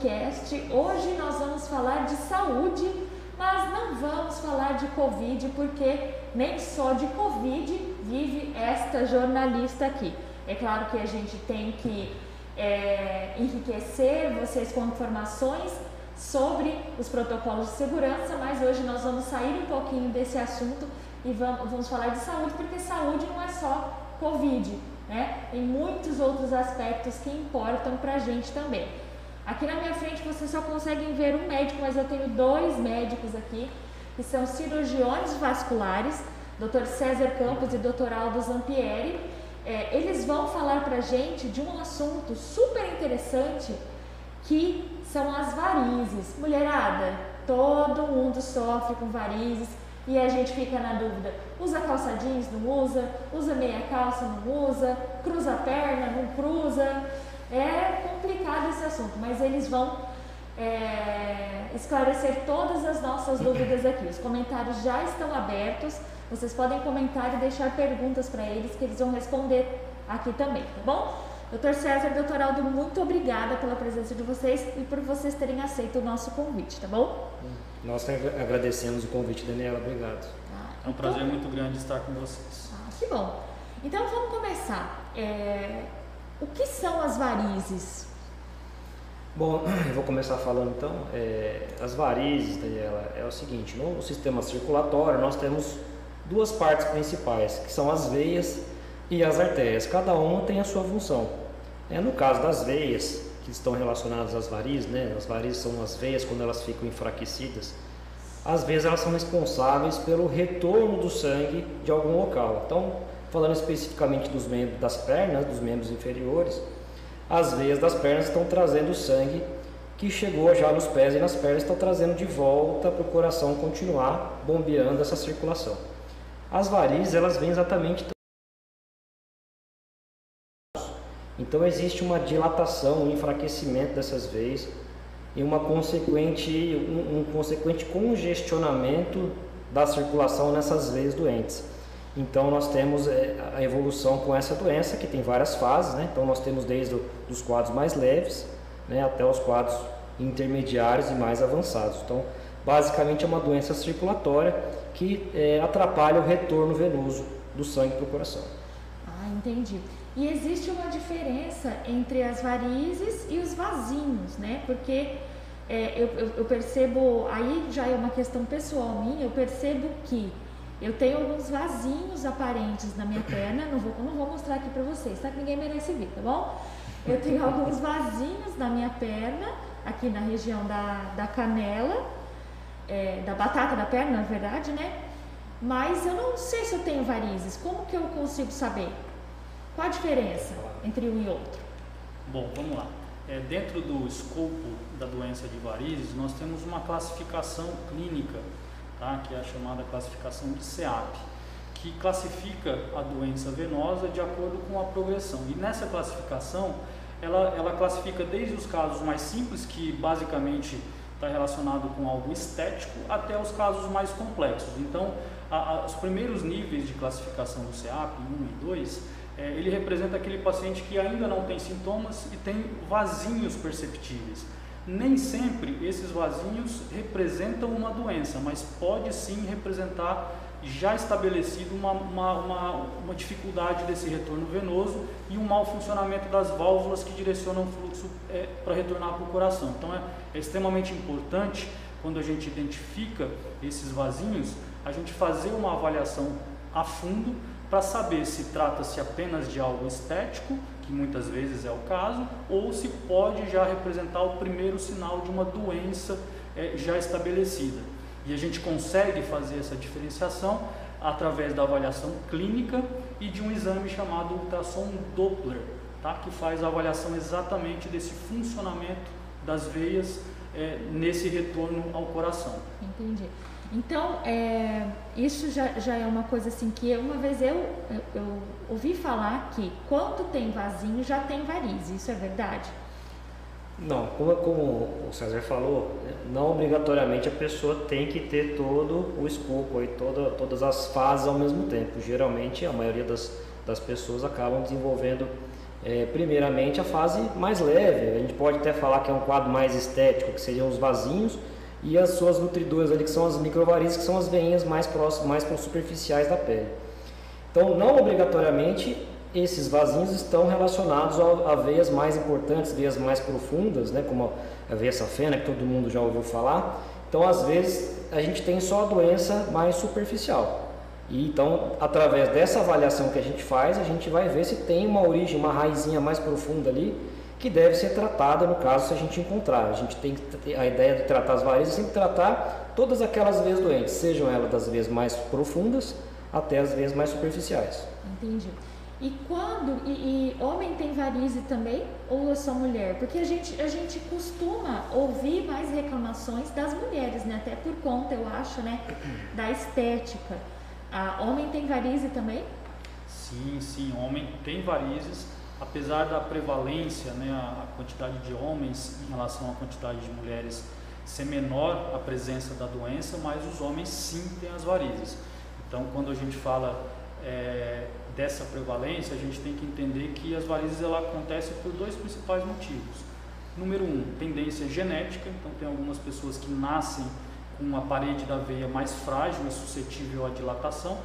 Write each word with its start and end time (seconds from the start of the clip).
HojeCast. 0.00 0.54
Hoje 0.70 1.14
nós 1.18 1.36
vamos 1.36 1.68
falar 1.68 2.06
de 2.06 2.16
saúde, 2.16 2.90
mas 3.38 3.70
não 3.70 3.94
vamos 3.96 4.38
falar 4.38 4.72
de 4.78 4.86
Covid, 4.88 5.48
porque 5.50 6.14
nem 6.34 6.58
só 6.58 6.94
de 6.94 7.06
Covid 7.08 7.72
vive 8.04 8.52
esta 8.56 9.04
jornalista 9.04 9.86
aqui. 9.86 10.12
É 10.48 10.54
claro 10.54 10.86
que 10.86 10.98
a 10.98 11.06
gente 11.06 11.36
tem 11.46 11.72
que 11.72 12.16
é, 12.56 13.34
enriquecer 13.38 14.32
vocês 14.32 14.72
com 14.72 14.86
informações 14.86 15.70
sobre 16.16 16.76
os 16.98 17.08
protocolos 17.08 17.68
de 17.68 17.74
segurança, 17.74 18.36
mas 18.38 18.62
hoje 18.62 18.82
nós 18.82 19.02
vamos 19.02 19.26
sair 19.26 19.62
um 19.62 19.66
pouquinho 19.66 20.08
desse 20.10 20.38
assunto 20.38 20.86
e 21.24 21.32
vamos, 21.32 21.70
vamos 21.70 21.88
falar 21.88 22.08
de 22.08 22.20
saúde, 22.20 22.52
porque 22.56 22.78
saúde 22.78 23.26
não 23.26 23.42
é 23.42 23.48
só 23.48 23.98
Covid, 24.18 24.70
né? 25.08 25.44
Tem 25.50 25.60
muitos 25.60 26.20
outros 26.20 26.52
aspectos 26.52 27.16
que 27.18 27.30
importam 27.30 27.96
para 27.98 28.14
a 28.14 28.18
gente 28.18 28.50
também. 28.52 28.88
Aqui 29.46 29.66
na 29.66 29.74
minha 29.74 29.94
frente 29.94 30.22
vocês 30.22 30.50
só 30.50 30.60
conseguem 30.60 31.14
ver 31.14 31.34
um 31.34 31.48
médico, 31.48 31.80
mas 31.80 31.96
eu 31.96 32.04
tenho 32.04 32.28
dois 32.28 32.76
médicos 32.78 33.34
aqui, 33.34 33.70
que 34.16 34.22
são 34.22 34.46
cirurgiões 34.46 35.32
vasculares, 35.34 36.22
Dr. 36.58 36.84
César 36.84 37.30
Campos 37.38 37.72
e 37.72 37.78
Dr. 37.78 38.12
Aldo 38.12 38.40
Zampieri. 38.40 39.18
É, 39.64 39.96
eles 39.96 40.24
vão 40.24 40.48
falar 40.48 40.84
para 40.84 41.00
gente 41.00 41.48
de 41.48 41.60
um 41.60 41.80
assunto 41.80 42.34
super 42.34 42.84
interessante 42.94 43.74
que 44.44 45.02
são 45.04 45.34
as 45.34 45.54
varizes. 45.54 46.36
Mulherada, 46.38 47.14
todo 47.46 48.06
mundo 48.06 48.40
sofre 48.40 48.94
com 48.96 49.06
varizes 49.06 49.68
e 50.06 50.18
a 50.18 50.28
gente 50.28 50.52
fica 50.52 50.78
na 50.78 50.94
dúvida: 50.94 51.32
usa 51.58 51.80
calça 51.80 52.16
jeans, 52.16 52.50
não 52.52 52.70
usa? 52.82 53.08
Usa 53.32 53.54
meia 53.54 53.82
calça, 53.88 54.24
não 54.24 54.70
usa? 54.70 54.96
Cruza 55.22 55.52
a 55.52 55.56
perna, 55.56 56.06
não 56.06 56.26
cruza? 56.34 57.04
É 57.52 58.08
complicado 58.08 58.68
esse 58.70 58.84
assunto, 58.84 59.18
mas 59.18 59.40
eles 59.40 59.68
vão 59.68 59.98
é, 60.56 61.66
esclarecer 61.74 62.42
todas 62.46 62.84
as 62.84 63.02
nossas 63.02 63.40
dúvidas 63.40 63.84
aqui. 63.84 64.06
Os 64.06 64.18
comentários 64.18 64.82
já 64.82 65.02
estão 65.04 65.34
abertos, 65.34 65.98
vocês 66.30 66.52
podem 66.52 66.80
comentar 66.80 67.34
e 67.34 67.36
deixar 67.38 67.74
perguntas 67.74 68.28
para 68.28 68.44
eles 68.44 68.74
que 68.76 68.84
eles 68.84 68.98
vão 68.98 69.12
responder 69.12 69.66
aqui 70.08 70.32
também, 70.34 70.62
tá 70.62 70.82
bom? 70.84 71.30
Doutor 71.50 71.74
César, 71.74 72.10
doutor 72.10 72.40
Aldo, 72.40 72.62
muito 72.62 73.02
obrigada 73.02 73.56
pela 73.56 73.74
presença 73.74 74.14
de 74.14 74.22
vocês 74.22 74.64
e 74.76 74.84
por 74.84 75.00
vocês 75.00 75.34
terem 75.34 75.60
aceito 75.60 75.98
o 75.98 76.02
nosso 76.02 76.30
convite, 76.30 76.80
tá 76.80 76.86
bom? 76.86 77.28
Nós 77.82 78.06
agradecemos 78.08 79.02
o 79.04 79.08
convite, 79.08 79.44
Daniela. 79.44 79.78
Obrigado. 79.78 80.28
Ah, 80.52 80.70
é 80.84 80.86
um 80.86 80.90
então, 80.90 80.92
prazer 80.92 81.24
muito 81.24 81.48
grande 81.48 81.78
estar 81.78 81.98
com 82.00 82.12
vocês. 82.12 82.70
Ah, 82.72 82.88
que 82.96 83.06
bom. 83.06 83.42
Então 83.82 84.06
vamos 84.06 84.30
começar. 84.30 85.10
É, 85.16 85.82
o 86.40 86.46
que 86.46 86.66
são 86.66 87.00
as 87.00 87.16
varizes? 87.16 88.06
Bom, 89.36 89.62
eu 89.86 89.94
vou 89.94 90.04
começar 90.04 90.36
falando 90.38 90.74
então. 90.76 91.06
É, 91.12 91.68
as 91.80 91.94
varizes, 91.94 92.56
Daniela, 92.56 93.12
é 93.16 93.24
o 93.24 93.30
seguinte: 93.30 93.76
no 93.76 94.02
sistema 94.02 94.42
circulatório 94.42 95.20
nós 95.20 95.36
temos 95.36 95.76
duas 96.26 96.50
partes 96.52 96.86
principais, 96.86 97.58
que 97.58 97.72
são 97.72 97.90
as 97.90 98.08
veias 98.08 98.60
e 99.10 99.22
as 99.22 99.38
artérias. 99.38 99.86
Cada 99.86 100.14
uma 100.14 100.42
tem 100.42 100.60
a 100.60 100.64
sua 100.64 100.82
função. 100.84 101.28
É, 101.90 102.00
no 102.00 102.12
caso 102.12 102.40
das 102.40 102.64
veias, 102.64 103.30
que 103.44 103.50
estão 103.50 103.72
relacionadas 103.72 104.34
às 104.34 104.48
varizes, 104.48 104.88
né? 104.90 105.14
As 105.16 105.26
varizes 105.26 105.58
são 105.58 105.82
as 105.82 105.96
veias 105.96 106.24
quando 106.24 106.42
elas 106.42 106.62
ficam 106.62 106.88
enfraquecidas. 106.88 107.74
Às 108.44 108.64
vezes 108.64 108.84
elas 108.84 109.00
são 109.00 109.12
responsáveis 109.12 109.98
pelo 109.98 110.26
retorno 110.26 110.98
do 110.98 111.10
sangue 111.10 111.66
de 111.84 111.90
algum 111.90 112.16
local. 112.16 112.62
Então, 112.66 112.96
falando 113.30 113.54
especificamente 113.54 114.28
dos 114.28 114.46
membros 114.46 114.78
das 114.80 114.96
pernas, 114.98 115.46
dos 115.46 115.60
membros 115.60 115.90
inferiores, 115.90 116.60
as 117.28 117.54
veias 117.54 117.78
das 117.78 117.94
pernas 117.94 118.26
estão 118.26 118.44
trazendo 118.44 118.94
sangue 118.94 119.42
que 119.96 120.10
chegou 120.10 120.54
já 120.54 120.72
nos 120.72 120.86
pés 120.86 121.14
e 121.14 121.18
nas 121.18 121.36
pernas, 121.36 121.62
estão 121.62 121.76
trazendo 121.76 122.14
de 122.16 122.24
volta 122.24 122.90
para 122.90 123.02
o 123.02 123.10
coração 123.10 123.54
continuar 123.56 124.42
bombeando 124.46 125.00
essa 125.00 125.14
circulação. 125.14 125.76
As 126.50 126.68
varizes, 126.68 127.14
elas 127.14 127.36
vêm 127.36 127.50
exatamente 127.50 128.04
Então 131.40 131.66
existe 131.66 132.02
uma 132.02 132.18
dilatação, 132.20 133.04
um 133.04 133.10
enfraquecimento 133.10 133.94
dessas 133.94 134.26
veias 134.26 134.68
e 135.34 135.42
uma 135.42 135.58
consequente, 135.60 136.50
um, 136.50 137.20
um 137.20 137.24
consequente 137.32 137.86
congestionamento 137.86 139.32
da 139.72 139.86
circulação 139.86 140.52
nessas 140.52 140.90
veias 140.90 141.14
doentes. 141.14 141.64
Então 142.16 142.50
nós 142.50 142.68
temos 142.68 143.06
é, 143.06 143.36
a 143.54 143.62
evolução 143.62 144.18
com 144.18 144.34
essa 144.34 144.54
doença 144.54 144.96
que 144.96 145.06
tem 145.06 145.22
várias 145.22 145.54
fases, 145.54 145.94
né? 145.94 146.08
Então 146.10 146.26
nós 146.26 146.40
temos 146.40 146.64
desde 146.64 147.00
os 147.28 147.40
quadros 147.40 147.74
mais 147.74 147.94
leves, 147.94 148.46
né, 148.88 149.04
até 149.04 149.24
os 149.24 149.38
quadros 149.38 149.76
intermediários 150.18 151.08
e 151.10 151.14
mais 151.14 151.42
avançados. 151.42 151.98
Então 152.04 152.24
basicamente 152.66 153.24
é 153.24 153.28
uma 153.28 153.40
doença 153.40 153.72
circulatória 153.74 154.54
que 154.94 155.30
é, 155.34 155.60
atrapalha 155.60 156.20
o 156.20 156.26
retorno 156.26 156.74
venoso 156.74 157.24
do 157.54 157.64
sangue 157.64 157.94
para 157.94 158.04
o 158.04 158.06
coração. 158.06 158.42
Ah, 159.06 159.28
entendi. 159.28 159.80
E 160.16 160.26
existe 160.28 160.70
uma 160.70 160.90
diferença 160.90 161.72
entre 161.86 162.22
as 162.22 162.42
varizes 162.42 163.26
e 163.30 163.38
os 163.38 163.54
vasinhos, 163.54 164.36
né? 164.38 164.62
Porque 164.66 165.14
é, 165.68 165.94
eu, 165.96 166.08
eu, 166.18 166.30
eu, 166.38 166.44
percebo, 166.44 167.28
aí 167.30 167.68
já 167.70 167.86
é 167.86 167.94
uma 167.94 168.10
questão 168.10 168.44
pessoal 168.44 169.02
minha, 169.02 169.24
eu 169.24 169.30
percebo 169.30 169.88
que 170.04 170.32
eu 170.80 170.96
tenho 170.96 171.18
alguns 171.18 171.50
vasinhos 171.50 172.24
aparentes 172.24 172.96
na 172.96 173.04
minha 173.04 173.20
perna, 173.20 173.66
não 173.66 173.78
vou, 173.78 173.94
não 173.98 174.12
vou 174.12 174.26
mostrar 174.26 174.56
aqui 174.56 174.70
pra 174.70 174.82
vocês, 174.82 175.18
tá? 175.20 175.30
Que 175.30 175.38
ninguém 175.38 175.56
merece 175.56 175.92
ver, 175.92 176.10
tá 176.14 176.22
bom? 176.22 176.58
Eu 177.06 177.20
tenho 177.20 177.44
alguns 177.44 177.78
vasinhos 177.78 178.56
na 178.56 178.68
minha 178.68 178.88
perna, 178.90 179.46
aqui 179.84 180.08
na 180.08 180.20
região 180.20 180.64
da, 180.66 181.12
da 181.16 181.26
canela, 181.26 182.06
é, 182.88 183.22
da 183.26 183.34
batata 183.34 183.76
da 183.76 183.84
perna, 183.84 184.18
na 184.18 184.22
verdade, 184.22 184.72
né? 184.72 185.02
Mas 185.60 186.06
eu 186.06 186.14
não 186.14 186.36
sei 186.36 186.64
se 186.64 186.74
eu 186.74 186.80
tenho 186.80 187.04
varizes, 187.04 187.58
como 187.62 187.84
que 187.84 187.94
eu 187.94 188.02
consigo 188.02 188.50
saber? 188.50 188.88
Qual 189.76 189.86
a 189.86 189.90
diferença 189.90 190.54
entre 190.82 191.08
um 191.08 191.22
e 191.22 191.28
outro? 191.28 191.60
Bom, 192.28 192.50
vamos 192.56 192.76
lá. 192.76 192.86
É, 193.28 193.38
dentro 193.40 193.80
do 193.80 194.06
escopo 194.06 194.74
da 194.98 195.06
doença 195.06 195.46
de 195.46 195.58
varizes, 195.58 196.16
nós 196.16 196.32
temos 196.32 196.64
uma 196.64 196.80
classificação 196.80 197.68
clínica, 197.88 198.38
tá? 199.00 199.22
que 199.26 199.34
é 199.34 199.40
a 199.40 199.42
chamada 199.42 199.82
classificação 199.90 200.52
de 200.52 200.62
SEAP, 200.62 201.16
que 201.74 201.92
classifica 201.92 202.78
a 202.94 203.00
doença 203.00 203.50
venosa 203.50 204.08
de 204.08 204.20
acordo 204.20 204.58
com 204.68 204.78
a 204.78 204.84
progressão. 204.84 205.40
E 205.48 205.54
nessa 205.54 205.86
classificação, 205.86 206.74
ela, 207.22 207.54
ela 207.56 207.72
classifica 207.72 208.22
desde 208.22 208.54
os 208.54 208.66
casos 208.66 209.00
mais 209.02 209.22
simples, 209.22 209.64
que 209.64 209.90
basicamente 209.92 210.78
está 211.14 211.28
relacionado 211.28 211.94
com 211.96 212.08
algo 212.08 212.30
estético, 212.32 212.92
até 213.08 213.38
os 213.40 213.50
casos 213.52 213.90
mais 213.90 214.10
complexos. 214.10 214.76
Então, 214.78 215.14
a, 215.50 215.56
a, 215.56 215.86
os 215.86 215.94
primeiros 215.94 216.42
níveis 216.42 216.86
de 216.86 216.94
classificação 216.94 217.64
do 217.64 217.74
SEAP, 217.74 218.12
1 218.20 218.22
e 218.22 218.64
2, 218.64 219.02
é, 219.38 219.48
ele 219.52 219.70
representa 219.70 220.16
aquele 220.16 220.38
paciente 220.38 220.82
que 220.82 220.98
ainda 220.98 221.26
não 221.26 221.44
tem 221.44 221.58
sintomas 221.58 222.26
e 222.32 222.36
tem 222.36 222.64
vasinhos 222.88 223.56
perceptíveis. 223.56 224.44
Nem 224.90 225.16
sempre 225.16 225.78
esses 225.86 226.10
vasinhos 226.10 226.80
representam 226.92 227.68
uma 227.68 227.90
doença, 227.90 228.40
mas 228.40 228.62
pode 228.80 229.14
sim 229.14 229.46
representar 229.46 230.34
já 230.64 230.96
estabelecido 230.96 231.76
uma, 231.76 231.92
uma, 231.92 232.32
uma, 232.32 232.72
uma 233.04 233.14
dificuldade 233.14 233.84
desse 233.84 234.08
retorno 234.08 234.46
venoso 234.46 235.06
e 235.30 235.38
um 235.38 235.44
mau 235.44 235.64
funcionamento 235.64 236.28
das 236.28 236.50
válvulas 236.50 237.04
que 237.04 237.12
direcionam 237.12 237.62
o 237.62 237.66
fluxo 237.66 238.10
é, 238.28 238.48
para 238.64 238.74
retornar 238.74 239.14
para 239.14 239.22
o 239.22 239.26
coração. 239.28 239.72
Então 239.78 239.94
é, 239.94 240.02
é 240.34 240.38
extremamente 240.40 240.92
importante 240.92 241.68
quando 242.02 242.18
a 242.18 242.22
gente 242.22 242.48
identifica 242.48 243.28
esses 243.62 243.92
vasinhos, 243.92 244.54
a 244.84 244.90
gente 244.90 245.12
fazer 245.12 245.50
uma 245.50 245.74
avaliação 245.74 246.32
a 246.74 246.82
fundo 246.82 247.36
para 247.70 247.80
saber 247.80 248.26
se 248.26 248.44
trata-se 248.44 249.00
apenas 249.00 249.50
de 249.50 249.60
algo 249.60 249.86
estético, 249.86 250.58
que 250.82 250.92
muitas 250.92 251.28
vezes 251.28 251.64
é 251.64 251.70
o 251.70 251.78
caso, 251.88 252.26
ou 252.48 252.72
se 252.72 252.88
pode 252.88 253.48
já 253.48 253.64
representar 253.64 254.22
o 254.22 254.36
primeiro 254.38 254.76
sinal 254.78 255.20
de 255.20 255.30
uma 255.30 255.44
doença 255.44 256.18
é, 256.56 256.72
já 256.76 256.98
estabelecida. 256.98 257.80
E 258.26 258.34
a 258.34 258.36
gente 258.36 258.58
consegue 258.58 259.22
fazer 259.22 259.60
essa 259.60 259.76
diferenciação 259.76 260.60
através 261.00 261.54
da 261.54 261.62
avaliação 261.62 262.12
clínica 262.28 262.82
e 263.20 263.28
de 263.28 263.40
um 263.40 263.50
exame 263.52 263.88
chamado 263.88 264.34
ultrassom 264.34 264.92
Doppler, 265.14 265.60
tá? 266.02 266.14
que 266.14 266.30
faz 266.30 266.62
a 266.62 266.66
avaliação 266.66 267.14
exatamente 267.14 267.88
desse 267.88 268.10
funcionamento 268.10 269.20
das 269.46 269.68
veias 269.68 270.20
é, 270.54 270.78
nesse 270.90 271.28
retorno 271.28 271.84
ao 271.94 272.06
coração. 272.06 272.56
Entendi. 272.82 273.24
Então, 273.72 274.18
é, 274.24 274.84
isso 275.16 275.50
já, 275.52 275.68
já 275.78 275.96
é 275.96 276.04
uma 276.04 276.24
coisa 276.24 276.48
assim 276.48 276.70
que 276.70 276.96
uma 276.96 277.14
vez 277.14 277.40
eu, 277.40 277.54
eu, 277.88 278.00
eu, 278.16 278.38
ouvi 278.68 278.94
falar 278.94 279.50
que 279.54 279.70
quando 279.88 280.28
tem 280.32 280.50
vasinho 280.50 281.04
já 281.04 281.20
tem 281.20 281.44
varize, 281.44 281.94
isso 281.94 282.10
é 282.10 282.14
verdade? 282.14 282.68
Não, 283.78 284.08
como, 284.08 284.34
como 284.36 284.62
o 285.08 285.12
César 285.12 285.40
falou, 285.40 285.92
não 286.32 286.50
obrigatoriamente 286.50 287.28
a 287.28 287.30
pessoa 287.30 287.86
tem 287.88 288.08
que 288.08 288.20
ter 288.20 288.56
todo 288.56 289.14
o 289.18 289.26
escopo, 289.26 289.78
aí, 289.78 289.86
toda, 289.86 290.30
todas 290.32 290.62
as 290.62 290.88
fases 290.88 291.28
ao 291.28 291.34
mesmo 291.34 291.68
tempo. 291.68 292.00
Geralmente 292.00 292.66
a 292.66 292.72
maioria 292.72 293.04
das, 293.04 293.40
das 293.64 293.78
pessoas 293.78 294.24
acabam 294.24 294.62
desenvolvendo 294.62 295.26
é, 295.84 296.06
primeiramente 296.12 296.80
a 296.80 296.84
fase 296.84 297.20
mais 297.36 297.60
leve, 297.60 298.16
a 298.16 298.18
gente 298.18 298.34
pode 298.34 298.58
até 298.58 298.72
falar 298.72 299.00
que 299.00 299.10
é 299.10 299.14
um 299.14 299.20
quadro 299.20 299.48
mais 299.48 299.74
estético, 299.74 300.32
que 300.32 300.40
seriam 300.40 300.68
os 300.68 300.76
vasinhos, 300.76 301.38
e 301.82 301.96
as 301.96 302.10
suas 302.10 302.38
nutridoras 302.38 302.92
ali, 302.92 303.04
que 303.04 303.10
são 303.10 303.26
as 303.26 303.38
microvarizes, 303.38 303.96
que 303.96 304.02
são 304.02 304.18
as 304.18 304.28
veinhas 304.28 304.64
mais 304.64 304.86
próximas, 304.86 305.26
mais 305.26 305.60
superficiais 305.60 306.28
da 306.28 306.36
pele. 306.36 306.68
Então, 307.50 307.76
não 307.76 307.96
obrigatoriamente 307.96 308.96
esses 309.34 309.68
vasinhos 309.68 310.10
estão 310.12 310.48
relacionados 310.48 311.18
a, 311.20 311.52
a 311.52 311.54
veias 311.54 311.88
mais 311.88 312.16
importantes, 312.16 312.72
veias 312.72 312.96
mais 312.96 313.20
profundas, 313.20 313.90
né, 313.90 314.04
como 314.06 314.32
a 314.68 314.74
veia 314.74 314.92
safena, 314.92 315.36
que 315.36 315.46
todo 315.46 315.64
mundo 315.64 315.88
já 315.88 316.00
ouviu 316.00 316.22
falar. 316.22 316.82
Então, 317.08 317.26
às 317.26 317.42
vezes, 317.42 318.00
a 318.12 318.20
gente 318.20 318.42
tem 318.42 318.60
só 318.60 318.84
a 318.84 318.86
doença 318.86 319.48
mais 319.52 319.76
superficial. 319.76 320.68
E 321.08 321.26
então, 321.26 321.72
através 321.80 322.28
dessa 322.28 322.60
avaliação 322.60 323.08
que 323.08 323.18
a 323.18 323.22
gente 323.22 323.42
faz, 323.42 323.76
a 323.78 323.82
gente 323.82 324.08
vai 324.08 324.28
ver 324.28 324.44
se 324.44 324.56
tem 324.56 324.86
uma 324.86 325.06
origem, 325.06 325.36
uma 325.36 325.52
raizinha 325.52 326.00
mais 326.00 326.20
profunda 326.20 326.70
ali, 326.70 326.96
que 327.40 327.48
deve 327.48 327.74
ser 327.74 327.94
tratada 327.94 328.46
no 328.46 328.56
caso 328.56 328.88
se 328.88 328.94
a 328.94 328.96
gente 328.96 329.18
encontrar. 329.18 329.70
A 329.70 329.72
gente 329.72 329.96
tem 329.96 330.14
a 330.56 330.66
ideia 330.66 330.96
de 330.96 331.04
tratar 331.04 331.32
as 331.32 331.42
varizes, 331.42 331.74
tem 331.74 331.86
que 331.86 331.92
tratar 331.92 332.72
todas 332.76 333.00
aquelas 333.00 333.40
veias 333.40 333.58
doentes, 333.58 333.94
sejam 333.94 334.30
elas 334.30 334.50
das 334.50 334.68
veias 334.68 334.86
mais 334.86 335.16
profundas 335.16 335.94
até 336.30 336.58
as 336.58 336.74
veias 336.74 336.94
mais 336.94 337.10
superficiais. 337.10 337.82
Entendi. 338.12 338.50
E 339.00 339.10
quando 339.26 339.80
e, 339.86 340.36
e, 340.38 340.42
homem 340.42 340.74
tem 340.74 340.92
varize 340.92 341.40
também 341.48 341.86
ou 342.10 342.30
é 342.30 342.34
só 342.34 342.52
mulher? 342.52 342.98
Porque 342.98 343.18
a 343.18 343.24
gente 343.24 343.58
a 343.58 343.66
gente 343.66 343.98
costuma 344.10 344.84
ouvir 344.92 345.46
mais 345.46 345.70
reclamações 345.70 346.50
das 346.50 346.74
mulheres, 346.74 347.24
né? 347.24 347.36
Até 347.36 347.56
por 347.56 347.74
conta, 347.76 348.14
eu 348.14 348.26
acho, 348.28 348.60
né, 348.60 348.78
da 349.34 349.50
estética. 349.50 350.36
A 350.92 351.22
homem 351.22 351.48
tem 351.48 351.66
varize 351.66 352.08
também? 352.08 352.44
Sim, 353.08 353.58
sim, 353.60 353.94
homem 353.96 354.28
tem 354.44 354.60
varizes, 354.60 355.26
apesar 355.60 356.04
da 356.04 356.20
prevalência, 356.20 357.12
né, 357.12 357.30
a 357.30 357.66
quantidade 357.76 358.18
de 358.18 358.32
homens 358.32 358.98
em 359.06 359.10
relação 359.10 359.50
à 359.50 359.54
quantidade 359.54 360.00
de 360.00 360.10
mulheres 360.10 360.64
ser 361.04 361.26
menor 361.26 361.92
a 361.94 361.98
presença 361.98 362.54
da 362.54 362.66
doença, 362.66 363.18
mas 363.18 363.44
os 363.52 363.60
homens 363.60 363.88
sim 363.88 364.36
têm 364.40 364.50
as 364.50 364.64
varizes. 364.64 365.16
Então, 365.66 365.86
quando 365.92 366.10
a 366.10 366.14
gente 366.14 366.36
fala 366.36 366.90
é, 367.22 367.88
dessa 368.16 368.44
prevalência, 368.44 369.14
a 369.14 369.18
gente 369.18 369.40
tem 369.40 369.54
que 369.54 369.64
entender 369.64 370.12
que 370.14 370.34
as 370.34 370.44
varizes 370.44 370.80
ela 370.82 370.98
acontecem 370.98 371.52
por 371.62 371.72
dois 371.72 371.94
principais 371.94 372.44
motivos. 372.44 373.10
Número 373.56 373.84
um, 373.84 374.04
tendência 374.18 374.68
genética, 374.68 375.28
então 375.28 375.50
tem 375.58 375.68
algumas 375.68 375.98
pessoas 375.98 376.36
que 376.36 376.50
nascem 376.50 377.04
com 377.58 377.76
a 377.76 377.80
parede 377.82 378.24
da 378.24 378.38
veia 378.38 378.68
mais 378.68 378.92
frágil 378.92 379.46
e 379.46 379.50
suscetível 379.50 380.24
à 380.24 380.30
dilatação, 380.30 380.98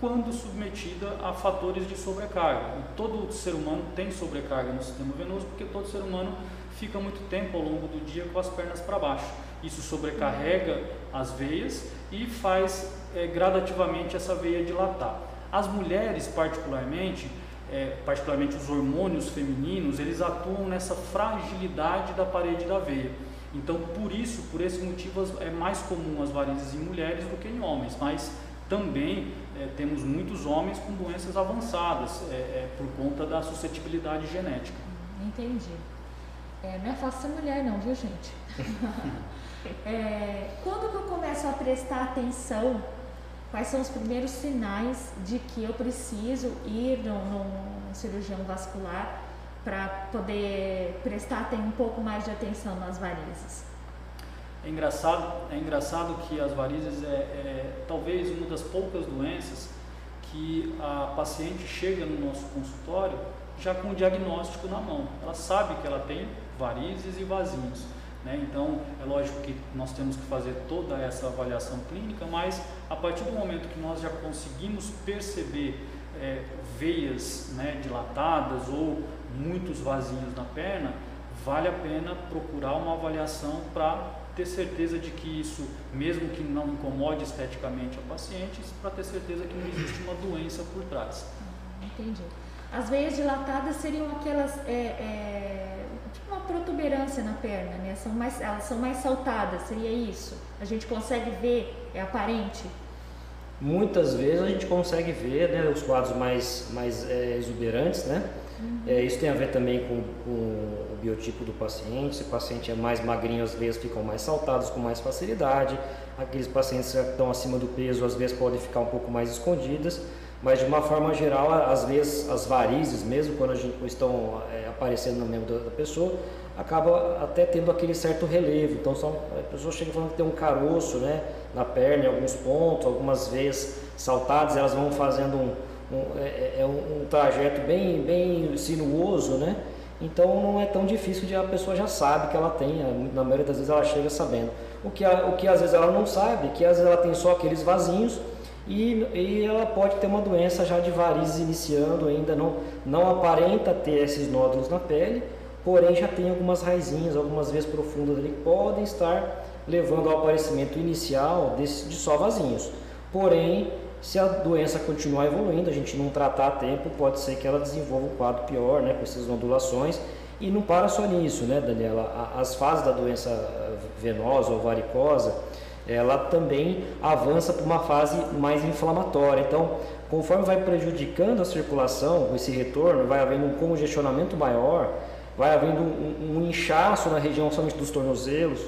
quando 0.00 0.32
submetida 0.32 1.18
a 1.22 1.32
fatores 1.32 1.86
de 1.86 1.96
sobrecarga. 1.96 2.78
E 2.78 2.96
todo 2.96 3.30
ser 3.32 3.54
humano 3.54 3.84
tem 3.94 4.10
sobrecarga 4.10 4.72
no 4.72 4.82
sistema 4.82 5.12
venoso, 5.12 5.44
porque 5.46 5.64
todo 5.66 5.86
ser 5.86 5.98
humano 5.98 6.34
fica 6.78 6.98
muito 6.98 7.28
tempo 7.28 7.58
ao 7.58 7.62
longo 7.62 7.86
do 7.86 8.04
dia 8.04 8.24
com 8.32 8.38
as 8.38 8.48
pernas 8.48 8.80
para 8.80 8.98
baixo. 8.98 9.26
Isso 9.62 9.82
sobrecarrega 9.82 10.82
as 11.12 11.32
veias 11.32 11.90
e 12.10 12.24
faz 12.24 12.90
é, 13.14 13.26
gradativamente 13.26 14.16
essa 14.16 14.34
veia 14.34 14.64
dilatar. 14.64 15.20
As 15.52 15.66
mulheres, 15.66 16.28
particularmente, 16.28 17.30
é, 17.70 17.96
particularmente 18.06 18.56
os 18.56 18.70
hormônios 18.70 19.28
femininos, 19.28 20.00
eles 20.00 20.22
atuam 20.22 20.66
nessa 20.66 20.94
fragilidade 20.94 22.14
da 22.14 22.24
parede 22.24 22.64
da 22.64 22.78
veia. 22.78 23.10
Então, 23.54 23.80
por 23.80 24.12
isso, 24.12 24.42
por 24.50 24.60
esse 24.60 24.80
motivo, 24.80 25.26
é 25.40 25.50
mais 25.50 25.80
comum 25.82 26.22
as 26.22 26.30
varizes 26.30 26.72
em 26.72 26.78
mulheres 26.78 27.24
do 27.24 27.36
que 27.36 27.48
em 27.48 27.60
homens, 27.60 27.96
mas 28.00 28.32
também 28.70 29.34
é, 29.58 29.66
temos 29.76 30.02
muitos 30.02 30.46
homens 30.46 30.78
com 30.78 30.92
doenças 30.92 31.36
avançadas 31.36 32.22
é, 32.30 32.34
é 32.34 32.70
por 32.78 32.86
conta 32.96 33.26
da 33.26 33.42
suscetibilidade 33.42 34.26
genética. 34.28 34.78
Entendi. 35.22 35.74
É, 36.62 36.78
não 36.82 36.92
é 36.92 36.94
fácil 36.94 37.22
ser 37.22 37.28
mulher, 37.28 37.62
não, 37.64 37.78
viu, 37.80 37.94
gente? 37.94 38.32
É, 39.84 40.56
quando 40.64 40.90
que 40.90 40.96
eu 40.96 41.02
começo 41.02 41.46
a 41.46 41.52
prestar 41.52 42.04
atenção? 42.04 42.82
Quais 43.50 43.66
são 43.66 43.82
os 43.82 43.90
primeiros 43.90 44.30
sinais 44.30 45.12
de 45.26 45.38
que 45.38 45.62
eu 45.62 45.74
preciso 45.74 46.56
ir 46.64 47.00
num 47.04 47.92
cirurgião 47.92 48.38
vascular 48.44 49.20
para 49.64 49.88
poder 50.10 50.98
prestar 51.02 51.50
um 51.52 51.70
pouco 51.72 52.00
mais 52.00 52.24
de 52.24 52.30
atenção 52.30 52.76
nas 52.76 52.98
varizes. 52.98 53.64
É 54.64 54.68
engraçado, 54.68 55.50
é 55.50 55.56
engraçado 55.56 56.14
que 56.28 56.38
as 56.38 56.52
varizes 56.52 57.02
é, 57.02 57.06
é 57.06 57.84
talvez 57.88 58.30
uma 58.30 58.46
das 58.46 58.62
poucas 58.62 59.06
doenças 59.06 59.70
que 60.22 60.74
a 60.78 61.12
paciente 61.16 61.66
chega 61.66 62.04
no 62.04 62.26
nosso 62.26 62.44
consultório 62.46 63.18
já 63.58 63.74
com 63.74 63.90
o 63.90 63.94
diagnóstico 63.94 64.68
na 64.68 64.78
mão. 64.78 65.06
Ela 65.22 65.34
sabe 65.34 65.74
que 65.80 65.86
ela 65.86 66.00
tem 66.00 66.28
varizes 66.58 67.18
e 67.18 67.24
vasinhos. 67.24 67.84
Né? 68.24 68.46
Então, 68.48 68.80
é 69.02 69.04
lógico 69.04 69.40
que 69.40 69.56
nós 69.74 69.92
temos 69.92 70.16
que 70.16 70.22
fazer 70.22 70.54
toda 70.68 70.96
essa 70.96 71.26
avaliação 71.26 71.78
clínica, 71.88 72.26
mas 72.26 72.62
a 72.88 72.96
partir 72.96 73.24
do 73.24 73.32
momento 73.32 73.68
que 73.68 73.80
nós 73.80 74.00
já 74.00 74.10
conseguimos 74.10 74.90
perceber 75.06 75.86
é, 76.20 76.42
veias 76.78 77.52
né, 77.54 77.80
dilatadas 77.82 78.68
ou 78.68 79.02
muitos 79.34 79.80
vasinhos 79.80 80.34
na 80.34 80.44
perna, 80.44 80.92
vale 81.44 81.68
a 81.68 81.72
pena 81.72 82.14
procurar 82.28 82.74
uma 82.74 82.94
avaliação 82.94 83.62
para 83.72 84.20
ter 84.40 84.46
certeza 84.46 84.98
de 84.98 85.10
que 85.10 85.40
isso, 85.40 85.68
mesmo 85.92 86.30
que 86.30 86.42
não 86.42 86.68
incomode 86.68 87.24
esteticamente 87.24 87.98
a 87.98 88.10
paciente, 88.10 88.60
para 88.80 88.90
ter 88.90 89.04
certeza 89.04 89.44
que 89.44 89.54
não 89.54 89.68
existe 89.68 90.02
uma 90.02 90.14
doença 90.14 90.62
por 90.72 90.82
trás. 90.84 91.26
Entendi. 91.82 92.22
As 92.72 92.88
veias 92.88 93.16
dilatadas 93.16 93.76
seriam 93.76 94.06
aquelas, 94.12 94.56
é, 94.66 94.72
é, 94.72 95.86
tipo 96.12 96.32
uma 96.34 96.40
protuberância 96.40 97.22
na 97.22 97.34
perna, 97.34 97.76
né? 97.78 97.94
São 97.96 98.12
mais, 98.12 98.40
elas 98.40 98.62
são 98.64 98.78
mais 98.78 98.96
saltadas, 98.98 99.62
seria 99.62 99.90
isso? 99.90 100.36
A 100.60 100.64
gente 100.64 100.86
consegue 100.86 101.30
ver, 101.42 101.90
é 101.94 102.00
aparente? 102.00 102.64
Muitas 103.60 104.14
vezes 104.14 104.40
a 104.40 104.46
gente 104.46 104.64
consegue 104.66 105.12
ver 105.12 105.50
né, 105.50 105.68
os 105.68 105.82
quadros 105.82 106.16
mais, 106.16 106.68
mais 106.72 107.10
é, 107.10 107.36
exuberantes, 107.36 108.06
né? 108.06 108.26
Uhum. 108.58 108.80
É, 108.86 109.02
isso 109.02 109.18
tem 109.18 109.28
a 109.28 109.34
ver 109.34 109.50
também 109.50 109.80
com, 109.80 110.02
com, 110.24 110.89
biotipo 111.00 111.44
do 111.44 111.52
paciente. 111.52 112.16
Se 112.16 112.22
o 112.22 112.26
paciente 112.26 112.70
é 112.70 112.74
mais 112.74 113.04
magrinho, 113.04 113.42
as 113.42 113.54
veias 113.54 113.76
ficam 113.76 114.02
mais 114.02 114.22
saltadas 114.22 114.70
com 114.70 114.80
mais 114.80 115.00
facilidade. 115.00 115.78
Aqueles 116.18 116.46
pacientes 116.46 116.92
que 116.92 116.98
estão 116.98 117.30
acima 117.30 117.58
do 117.58 117.66
peso, 117.66 118.04
às 118.04 118.14
vezes 118.14 118.36
podem 118.36 118.60
ficar 118.60 118.80
um 118.80 118.86
pouco 118.86 119.10
mais 119.10 119.30
escondidas. 119.30 120.00
Mas 120.42 120.58
de 120.58 120.64
uma 120.64 120.80
forma 120.80 121.12
geral, 121.12 121.52
às 121.52 121.84
vezes 121.84 122.28
as 122.30 122.46
varizes, 122.46 123.02
mesmo 123.02 123.36
quando 123.36 123.54
gente, 123.54 123.76
estão 123.84 124.40
é, 124.50 124.68
aparecendo 124.68 125.18
no 125.18 125.26
membro 125.26 125.58
da, 125.58 125.70
pessoa, 125.70 126.14
acaba 126.56 127.18
até 127.22 127.44
tendo 127.44 127.70
aquele 127.70 127.94
certo 127.94 128.24
relevo. 128.24 128.74
Então 128.74 128.94
são, 128.94 129.16
a 129.38 129.42
pessoa 129.50 129.70
chega 129.70 129.92
falando 129.92 130.10
que 130.10 130.16
tem 130.16 130.24
um 130.24 130.30
caroço 130.30 130.96
né, 130.98 131.22
na 131.54 131.64
perna, 131.64 132.04
em 132.04 132.06
alguns 132.06 132.32
pontos, 132.34 132.86
algumas 132.86 133.28
veias 133.28 133.80
saltadas, 133.98 134.56
elas 134.56 134.72
vão 134.72 134.90
fazendo 134.90 135.36
um, 135.36 135.52
um 135.92 136.18
é, 136.18 136.22
é, 136.22 136.56
é 136.60 136.64
um, 136.64 137.04
trajeto 137.10 137.60
bem, 137.66 138.00
bem 138.00 138.56
sinuoso, 138.56 139.32
né? 139.32 139.56
Então 140.00 140.40
não 140.40 140.60
é 140.60 140.64
tão 140.64 140.86
difícil 140.86 141.26
de 141.26 141.34
a 141.34 141.42
pessoa 141.42 141.76
já 141.76 141.86
sabe 141.86 142.30
que 142.30 142.36
ela 142.36 142.50
tem, 142.50 142.82
na 143.12 143.22
maioria 143.22 143.44
das 143.44 143.56
vezes 143.56 143.70
ela 143.70 143.84
chega 143.84 144.08
sabendo. 144.08 144.50
O 144.82 144.90
que, 144.90 145.04
o 145.04 145.32
que 145.36 145.46
às 145.46 145.60
vezes 145.60 145.74
ela 145.74 145.90
não 145.90 146.06
sabe, 146.06 146.48
que 146.48 146.64
às 146.64 146.78
vezes 146.78 146.90
ela 146.90 147.02
tem 147.02 147.12
só 147.12 147.32
aqueles 147.32 147.62
vasinhos 147.62 148.18
e, 148.66 149.06
e 149.12 149.44
ela 149.44 149.66
pode 149.66 149.96
ter 149.96 150.06
uma 150.06 150.22
doença 150.22 150.64
já 150.64 150.80
de 150.80 150.90
varizes 150.90 151.40
iniciando, 151.40 152.08
ainda 152.08 152.34
não, 152.34 152.56
não 152.86 153.10
aparenta 153.10 153.74
ter 153.74 154.02
esses 154.04 154.30
nódulos 154.30 154.68
na 154.70 154.78
pele, 154.78 155.22
porém 155.64 155.94
já 155.94 156.08
tem 156.08 156.30
algumas 156.30 156.62
raizinhas, 156.62 157.14
algumas 157.14 157.50
vezes 157.50 157.68
profundas 157.68 158.16
ali 158.16 158.28
que 158.28 158.42
podem 158.42 158.84
estar 158.84 159.44
levando 159.68 160.08
ao 160.08 160.18
aparecimento 160.18 160.78
inicial 160.78 161.54
desse, 161.58 161.88
de 161.88 161.96
só 161.96 162.16
vasinhos. 162.16 162.70
Porém, 163.12 163.70
se 164.02 164.18
a 164.18 164.24
doença 164.24 164.78
continuar 164.78 165.26
evoluindo, 165.26 165.68
a 165.68 165.72
gente 165.72 165.96
não 165.96 166.08
tratar 166.08 166.46
a 166.46 166.50
tempo, 166.52 166.88
pode 166.96 167.20
ser 167.20 167.36
que 167.36 167.46
ela 167.46 167.58
desenvolva 167.58 168.06
um 168.06 168.16
quadro 168.16 168.44
pior, 168.44 168.80
né, 168.80 168.94
com 168.94 169.02
essas 169.02 169.26
nodulações. 169.26 170.00
E 170.40 170.50
não 170.50 170.62
para 170.62 170.88
só 170.88 171.02
nisso, 171.02 171.44
né, 171.44 171.60
Daniela? 171.60 172.30
As 172.34 172.54
fases 172.54 172.84
da 172.84 172.92
doença 172.92 173.28
venosa 174.00 174.50
ou 174.50 174.60
varicosa, 174.60 175.34
ela 175.86 176.16
também 176.16 176.84
avança 177.02 177.52
para 177.52 177.64
uma 177.64 177.80
fase 177.80 178.16
mais 178.38 178.64
inflamatória. 178.64 179.42
Então, 179.42 179.76
conforme 180.08 180.44
vai 180.44 180.62
prejudicando 180.62 181.42
a 181.42 181.44
circulação, 181.44 182.30
esse 182.34 182.50
retorno, 182.50 183.06
vai 183.06 183.20
havendo 183.20 183.44
um 183.44 183.54
congestionamento 183.54 184.34
maior, 184.34 184.88
vai 185.36 185.54
havendo 185.54 185.80
um, 185.82 186.38
um 186.38 186.46
inchaço 186.48 187.10
na 187.10 187.18
região 187.18 187.50
somente 187.50 187.76
dos 187.76 187.90
tornozelos, 187.90 188.60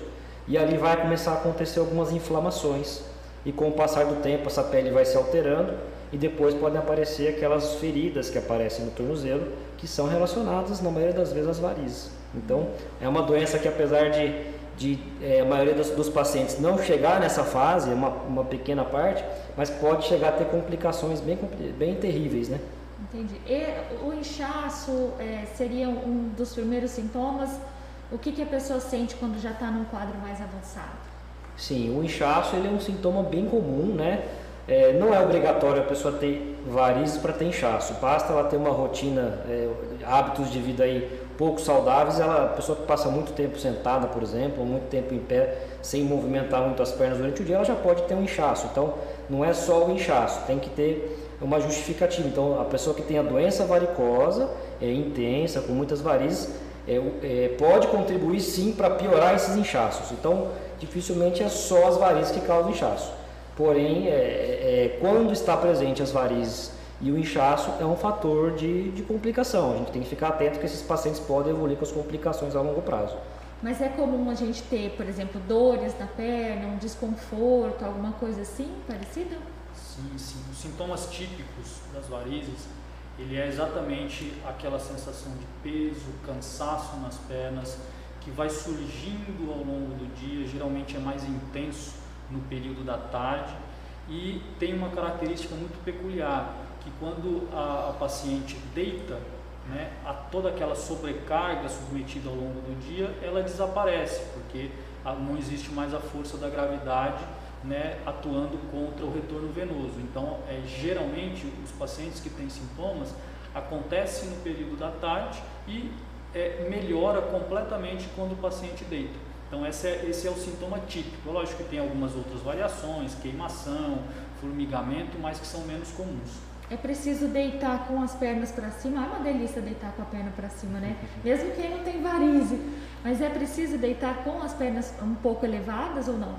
e 0.46 0.58
ali 0.58 0.76
vai 0.76 1.00
começar 1.00 1.30
a 1.30 1.34
acontecer 1.34 1.80
algumas 1.80 2.12
inflamações. 2.12 3.11
E 3.44 3.52
com 3.52 3.68
o 3.68 3.72
passar 3.72 4.04
do 4.04 4.22
tempo, 4.22 4.46
essa 4.46 4.62
pele 4.62 4.90
vai 4.90 5.04
se 5.04 5.16
alterando 5.16 5.74
e 6.12 6.16
depois 6.16 6.54
podem 6.54 6.78
aparecer 6.78 7.28
aquelas 7.28 7.74
feridas 7.76 8.28
que 8.30 8.38
aparecem 8.38 8.84
no 8.84 8.90
tornozelo, 8.90 9.50
que 9.78 9.88
são 9.88 10.06
relacionadas, 10.06 10.80
na 10.80 10.90
maioria 10.90 11.14
das 11.14 11.32
vezes, 11.32 11.48
às 11.48 11.58
varizes. 11.58 12.10
Então, 12.34 12.68
é 13.00 13.08
uma 13.08 13.22
doença 13.22 13.58
que, 13.58 13.66
apesar 13.66 14.10
de, 14.10 14.44
de 14.76 14.98
é, 15.22 15.40
a 15.40 15.44
maioria 15.44 15.74
dos, 15.74 15.90
dos, 15.90 16.08
pacientes 16.08 16.60
não 16.60 16.78
chegar 16.78 17.18
nessa 17.18 17.42
fase, 17.42 17.90
uma, 17.90 18.08
uma 18.08 18.44
pequena 18.44 18.84
parte, 18.84 19.24
mas 19.56 19.70
pode 19.70 20.06
chegar 20.06 20.28
a 20.28 20.32
ter 20.32 20.44
complicações 20.46 21.20
bem, 21.20 21.38
bem 21.78 21.94
terríveis, 21.96 22.48
né? 22.48 22.60
Entendi. 23.00 23.40
E 23.46 24.04
o 24.04 24.12
inchaço 24.12 25.10
é, 25.18 25.44
seria 25.56 25.88
um 25.88 26.30
dos 26.36 26.54
primeiros 26.54 26.92
sintomas? 26.92 27.50
O 28.10 28.18
que, 28.18 28.32
que 28.32 28.42
a 28.42 28.46
pessoa 28.46 28.78
sente 28.78 29.14
quando 29.16 29.40
já 29.40 29.50
está 29.50 29.70
num 29.70 29.84
quadro 29.86 30.18
mais 30.18 30.40
avançado? 30.40 31.11
Sim, 31.62 31.96
o 31.96 32.02
inchaço 32.02 32.56
ele 32.56 32.66
é 32.66 32.70
um 32.72 32.80
sintoma 32.80 33.22
bem 33.22 33.46
comum, 33.46 33.94
né? 33.94 34.24
É, 34.66 34.94
não 34.94 35.14
é 35.14 35.20
obrigatório 35.20 35.80
a 35.80 35.84
pessoa 35.84 36.12
ter 36.14 36.60
varizes 36.66 37.18
para 37.18 37.32
ter 37.32 37.44
inchaço, 37.44 37.94
basta 38.00 38.32
ela 38.32 38.44
ter 38.44 38.56
uma 38.56 38.70
rotina, 38.70 39.38
é, 39.48 39.68
hábitos 40.04 40.50
de 40.50 40.58
vida 40.58 40.82
aí 40.82 41.20
pouco 41.38 41.60
saudáveis, 41.60 42.18
ela, 42.18 42.46
a 42.46 42.48
pessoa 42.48 42.76
que 42.76 42.84
passa 42.84 43.08
muito 43.08 43.32
tempo 43.32 43.60
sentada, 43.60 44.08
por 44.08 44.24
exemplo, 44.24 44.58
ou 44.58 44.66
muito 44.66 44.88
tempo 44.88 45.14
em 45.14 45.20
pé, 45.20 45.56
sem 45.80 46.02
movimentar 46.02 46.62
muito 46.62 46.82
as 46.82 46.90
pernas 46.90 47.18
durante 47.18 47.42
o 47.42 47.44
dia, 47.44 47.54
ela 47.54 47.64
já 47.64 47.76
pode 47.76 48.02
ter 48.02 48.14
um 48.14 48.24
inchaço. 48.24 48.66
Então, 48.72 48.94
não 49.30 49.44
é 49.44 49.52
só 49.52 49.86
o 49.86 49.92
inchaço, 49.92 50.44
tem 50.48 50.58
que 50.58 50.70
ter 50.70 51.28
uma 51.40 51.60
justificativa. 51.60 52.26
Então, 52.26 52.60
a 52.60 52.64
pessoa 52.64 52.94
que 52.94 53.02
tem 53.02 53.18
a 53.18 53.22
doença 53.22 53.64
varicosa, 53.64 54.50
é 54.80 54.92
intensa, 54.92 55.60
com 55.60 55.72
muitas 55.72 56.00
varizes, 56.00 56.50
é, 56.88 56.96
é, 57.22 57.48
pode 57.56 57.86
contribuir 57.86 58.40
sim 58.40 58.72
para 58.72 58.90
piorar 58.90 59.36
esses 59.36 59.54
inchaços. 59.54 60.10
Então, 60.10 60.48
dificilmente 60.82 61.42
é 61.42 61.48
só 61.48 61.86
as 61.86 61.96
varizes 61.96 62.32
que 62.32 62.40
causam 62.40 62.72
inchaço. 62.72 63.12
Porém, 63.56 64.08
é, 64.08 64.10
é, 64.10 64.98
quando 65.00 65.32
está 65.32 65.56
presente 65.56 66.02
as 66.02 66.10
varizes 66.10 66.72
e 67.00 67.10
o 67.12 67.18
inchaço 67.18 67.70
é 67.80 67.84
um 67.84 67.96
fator 67.96 68.52
de, 68.52 68.90
de 68.90 69.02
complicação. 69.02 69.74
A 69.74 69.76
gente 69.76 69.92
tem 69.92 70.02
que 70.02 70.08
ficar 70.08 70.28
atento 70.28 70.58
que 70.58 70.66
esses 70.66 70.82
pacientes 70.82 71.20
podem 71.20 71.52
evoluir 71.52 71.76
com 71.76 71.84
as 71.84 71.92
complicações 71.92 72.56
a 72.56 72.60
longo 72.60 72.82
prazo. 72.82 73.16
Mas 73.62 73.80
é 73.80 73.88
comum 73.88 74.28
a 74.28 74.34
gente 74.34 74.60
ter, 74.64 74.90
por 74.96 75.06
exemplo, 75.06 75.40
dores 75.46 75.96
na 75.98 76.06
perna, 76.06 76.66
um 76.66 76.78
desconforto, 76.78 77.84
alguma 77.84 78.12
coisa 78.12 78.42
assim 78.42 78.68
parecida? 78.88 79.36
Sim, 79.72 80.18
sim. 80.18 80.40
Os 80.50 80.58
sintomas 80.58 81.06
típicos 81.10 81.78
das 81.94 82.06
varizes, 82.06 82.66
ele 83.16 83.38
é 83.38 83.46
exatamente 83.46 84.32
aquela 84.44 84.80
sensação 84.80 85.30
de 85.32 85.46
peso, 85.62 86.06
cansaço 86.26 86.96
nas 86.96 87.18
pernas, 87.18 87.78
que 88.24 88.30
vai 88.30 88.48
surgindo 88.48 89.50
ao 89.50 89.58
longo 89.58 89.94
do 89.94 90.14
dia, 90.14 90.46
geralmente 90.46 90.96
é 90.96 91.00
mais 91.00 91.24
intenso 91.24 91.94
no 92.30 92.40
período 92.40 92.84
da 92.84 92.96
tarde 92.96 93.54
e 94.08 94.42
tem 94.58 94.74
uma 94.74 94.90
característica 94.90 95.54
muito 95.54 95.82
peculiar, 95.84 96.54
que 96.80 96.90
quando 96.98 97.48
a, 97.52 97.90
a 97.90 97.92
paciente 97.92 98.56
deita, 98.74 99.18
né, 99.68 99.92
a 100.04 100.12
toda 100.12 100.48
aquela 100.48 100.74
sobrecarga 100.74 101.68
submetida 101.68 102.28
ao 102.28 102.34
longo 102.34 102.60
do 102.60 102.80
dia, 102.86 103.14
ela 103.22 103.42
desaparece, 103.42 104.24
porque 104.32 104.70
a, 105.04 105.12
não 105.12 105.36
existe 105.36 105.70
mais 105.70 105.94
a 105.94 106.00
força 106.00 106.36
da 106.36 106.48
gravidade 106.48 107.22
né, 107.64 107.98
atuando 108.04 108.58
contra 108.70 109.04
o 109.04 109.12
retorno 109.12 109.52
venoso. 109.52 109.94
Então, 109.98 110.40
é, 110.48 110.60
geralmente, 110.66 111.46
os 111.64 111.70
pacientes 111.72 112.20
que 112.20 112.28
têm 112.28 112.48
sintomas 112.48 113.14
acontece 113.54 114.26
no 114.26 114.36
período 114.36 114.76
da 114.76 114.90
tarde 114.90 115.40
e 115.68 115.92
é, 116.34 116.66
melhora 116.68 117.22
completamente 117.22 118.08
quando 118.16 118.32
o 118.32 118.36
paciente 118.36 118.84
deita. 118.84 119.18
Então, 119.48 119.66
esse 119.66 119.86
é, 119.86 120.06
esse 120.08 120.26
é 120.26 120.30
o 120.30 120.34
sintoma 120.34 120.78
típico. 120.88 121.30
Lógico 121.30 121.62
que 121.62 121.68
tem 121.68 121.78
algumas 121.78 122.14
outras 122.14 122.40
variações, 122.40 123.14
queimação, 123.16 123.98
formigamento, 124.40 125.18
mas 125.20 125.38
que 125.38 125.46
são 125.46 125.60
menos 125.62 125.90
comuns. 125.90 126.40
É 126.70 126.76
preciso 126.76 127.28
deitar 127.28 127.86
com 127.86 128.02
as 128.02 128.14
pernas 128.14 128.50
para 128.50 128.70
cima. 128.70 129.04
É 129.04 129.06
uma 129.06 129.20
delícia 129.20 129.60
deitar 129.60 129.92
com 129.92 130.00
a 130.00 130.06
perna 130.06 130.32
para 130.34 130.48
cima, 130.48 130.78
né? 130.80 130.96
Mesmo 131.22 131.50
quem 131.50 131.70
não 131.70 131.84
tem 131.84 132.00
varize. 132.00 132.58
Mas 133.04 133.20
é 133.20 133.28
preciso 133.28 133.76
deitar 133.76 134.24
com 134.24 134.40
as 134.40 134.54
pernas 134.54 134.94
um 135.02 135.14
pouco 135.14 135.44
elevadas 135.44 136.08
ou 136.08 136.16
não? 136.16 136.34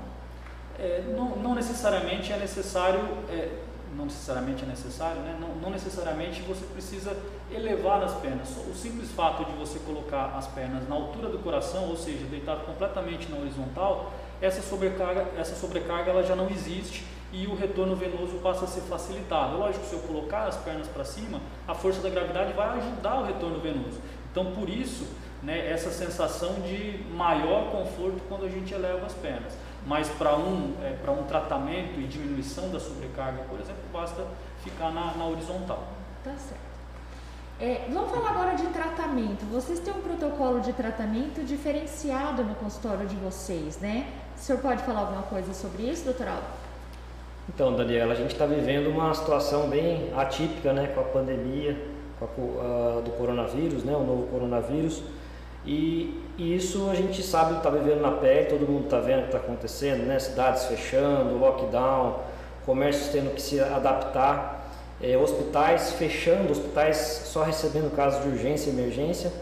É, 0.76 1.04
não, 1.14 1.36
não, 1.36 1.54
necessariamente 1.54 2.32
é 2.32 2.36
necessário, 2.36 2.98
é, 3.28 3.48
não 3.96 4.06
necessariamente 4.06 4.64
é 4.64 4.66
necessário, 4.66 5.20
né? 5.22 5.36
Não, 5.40 5.54
não, 5.54 5.70
necessariamente 5.70 6.42
você 6.42 6.64
precisa 6.66 7.16
elevar 7.50 8.02
as 8.02 8.14
pernas. 8.14 8.50
O 8.70 8.74
simples 8.74 9.10
fato 9.10 9.44
de 9.44 9.52
você 9.52 9.78
colocar 9.80 10.34
as 10.36 10.46
pernas 10.48 10.88
na 10.88 10.94
altura 10.94 11.28
do 11.28 11.38
coração, 11.38 11.88
ou 11.88 11.96
seja, 11.96 12.24
deitado 12.26 12.64
completamente 12.64 13.30
na 13.30 13.38
horizontal, 13.38 14.12
essa 14.40 14.62
sobrecarga, 14.62 15.26
essa 15.38 15.54
sobrecarga 15.54 16.10
ela 16.10 16.22
já 16.22 16.34
não 16.34 16.50
existe 16.50 17.04
e 17.32 17.46
o 17.46 17.54
retorno 17.54 17.96
venoso 17.96 18.38
passa 18.42 18.64
a 18.64 18.68
ser 18.68 18.82
facilitado. 18.82 19.56
Lógico, 19.56 19.84
se 19.84 19.94
eu 19.94 20.00
colocar 20.00 20.46
as 20.46 20.56
pernas 20.56 20.86
para 20.86 21.04
cima, 21.04 21.40
a 21.66 21.74
força 21.74 22.00
da 22.00 22.08
gravidade 22.08 22.52
vai 22.52 22.78
ajudar 22.78 23.20
o 23.20 23.24
retorno 23.24 23.58
venoso. 23.60 24.00
Então, 24.30 24.52
por 24.52 24.68
isso, 24.68 25.06
né, 25.42 25.70
essa 25.70 25.90
sensação 25.90 26.54
de 26.60 27.04
maior 27.12 27.70
conforto 27.70 28.20
quando 28.28 28.44
a 28.44 28.48
gente 28.48 28.72
eleva 28.72 29.06
as 29.06 29.14
pernas. 29.14 29.52
Mas 29.86 30.08
para 30.08 30.36
um, 30.36 30.74
é, 30.82 30.92
para 31.02 31.12
um 31.12 31.24
tratamento 31.24 32.00
e 32.00 32.04
diminuição 32.04 32.70
da 32.70 32.80
sobrecarga, 32.80 33.42
por 33.44 33.60
exemplo, 33.60 33.82
basta 33.92 34.24
ficar 34.62 34.90
na, 34.90 35.14
na 35.14 35.26
horizontal. 35.26 35.84
Tá 36.22 36.32
certo. 36.36 36.73
É, 37.60 37.82
vamos 37.92 38.10
falar 38.10 38.30
agora 38.30 38.56
de 38.56 38.66
tratamento. 38.66 39.44
Vocês 39.52 39.78
têm 39.78 39.92
um 39.92 40.00
protocolo 40.00 40.60
de 40.60 40.72
tratamento 40.72 41.44
diferenciado 41.44 42.42
no 42.42 42.54
consultório 42.56 43.06
de 43.06 43.16
vocês, 43.16 43.78
né? 43.78 44.08
O 44.36 44.40
senhor 44.40 44.60
pode 44.60 44.82
falar 44.82 45.00
alguma 45.00 45.22
coisa 45.22 45.54
sobre 45.54 45.84
isso, 45.84 46.04
doutor 46.04 46.28
Aldo? 46.28 46.46
Então, 47.48 47.76
Daniela, 47.76 48.12
a 48.12 48.16
gente 48.16 48.32
está 48.32 48.46
vivendo 48.46 48.88
uma 48.88 49.14
situação 49.14 49.68
bem 49.68 50.12
atípica, 50.16 50.72
né, 50.72 50.88
com 50.94 51.00
a 51.00 51.04
pandemia 51.04 51.94
com 52.26 52.60
a, 52.60 53.00
do 53.00 53.10
coronavírus, 53.12 53.84
né, 53.84 53.94
o 53.94 54.02
novo 54.02 54.26
coronavírus. 54.28 55.02
E, 55.66 56.22
e 56.36 56.54
isso 56.54 56.90
a 56.90 56.94
gente 56.94 57.22
sabe, 57.22 57.56
está 57.56 57.70
vivendo 57.70 58.00
na 58.00 58.12
pele, 58.12 58.46
todo 58.46 58.70
mundo 58.70 58.84
está 58.84 59.00
vendo 59.00 59.20
o 59.20 59.22
que 59.22 59.28
está 59.28 59.38
acontecendo, 59.38 60.04
né, 60.04 60.18
cidades 60.18 60.64
fechando, 60.64 61.38
lockdown, 61.38 62.20
comércios 62.66 63.08
tendo 63.08 63.34
que 63.34 63.40
se 63.40 63.60
adaptar, 63.60 64.53
é, 65.00 65.16
hospitais 65.16 65.92
fechando, 65.92 66.52
hospitais 66.52 67.22
só 67.24 67.42
recebendo 67.42 67.94
casos 67.94 68.22
de 68.22 68.28
urgência 68.28 68.70
e 68.70 68.72
emergência. 68.72 69.32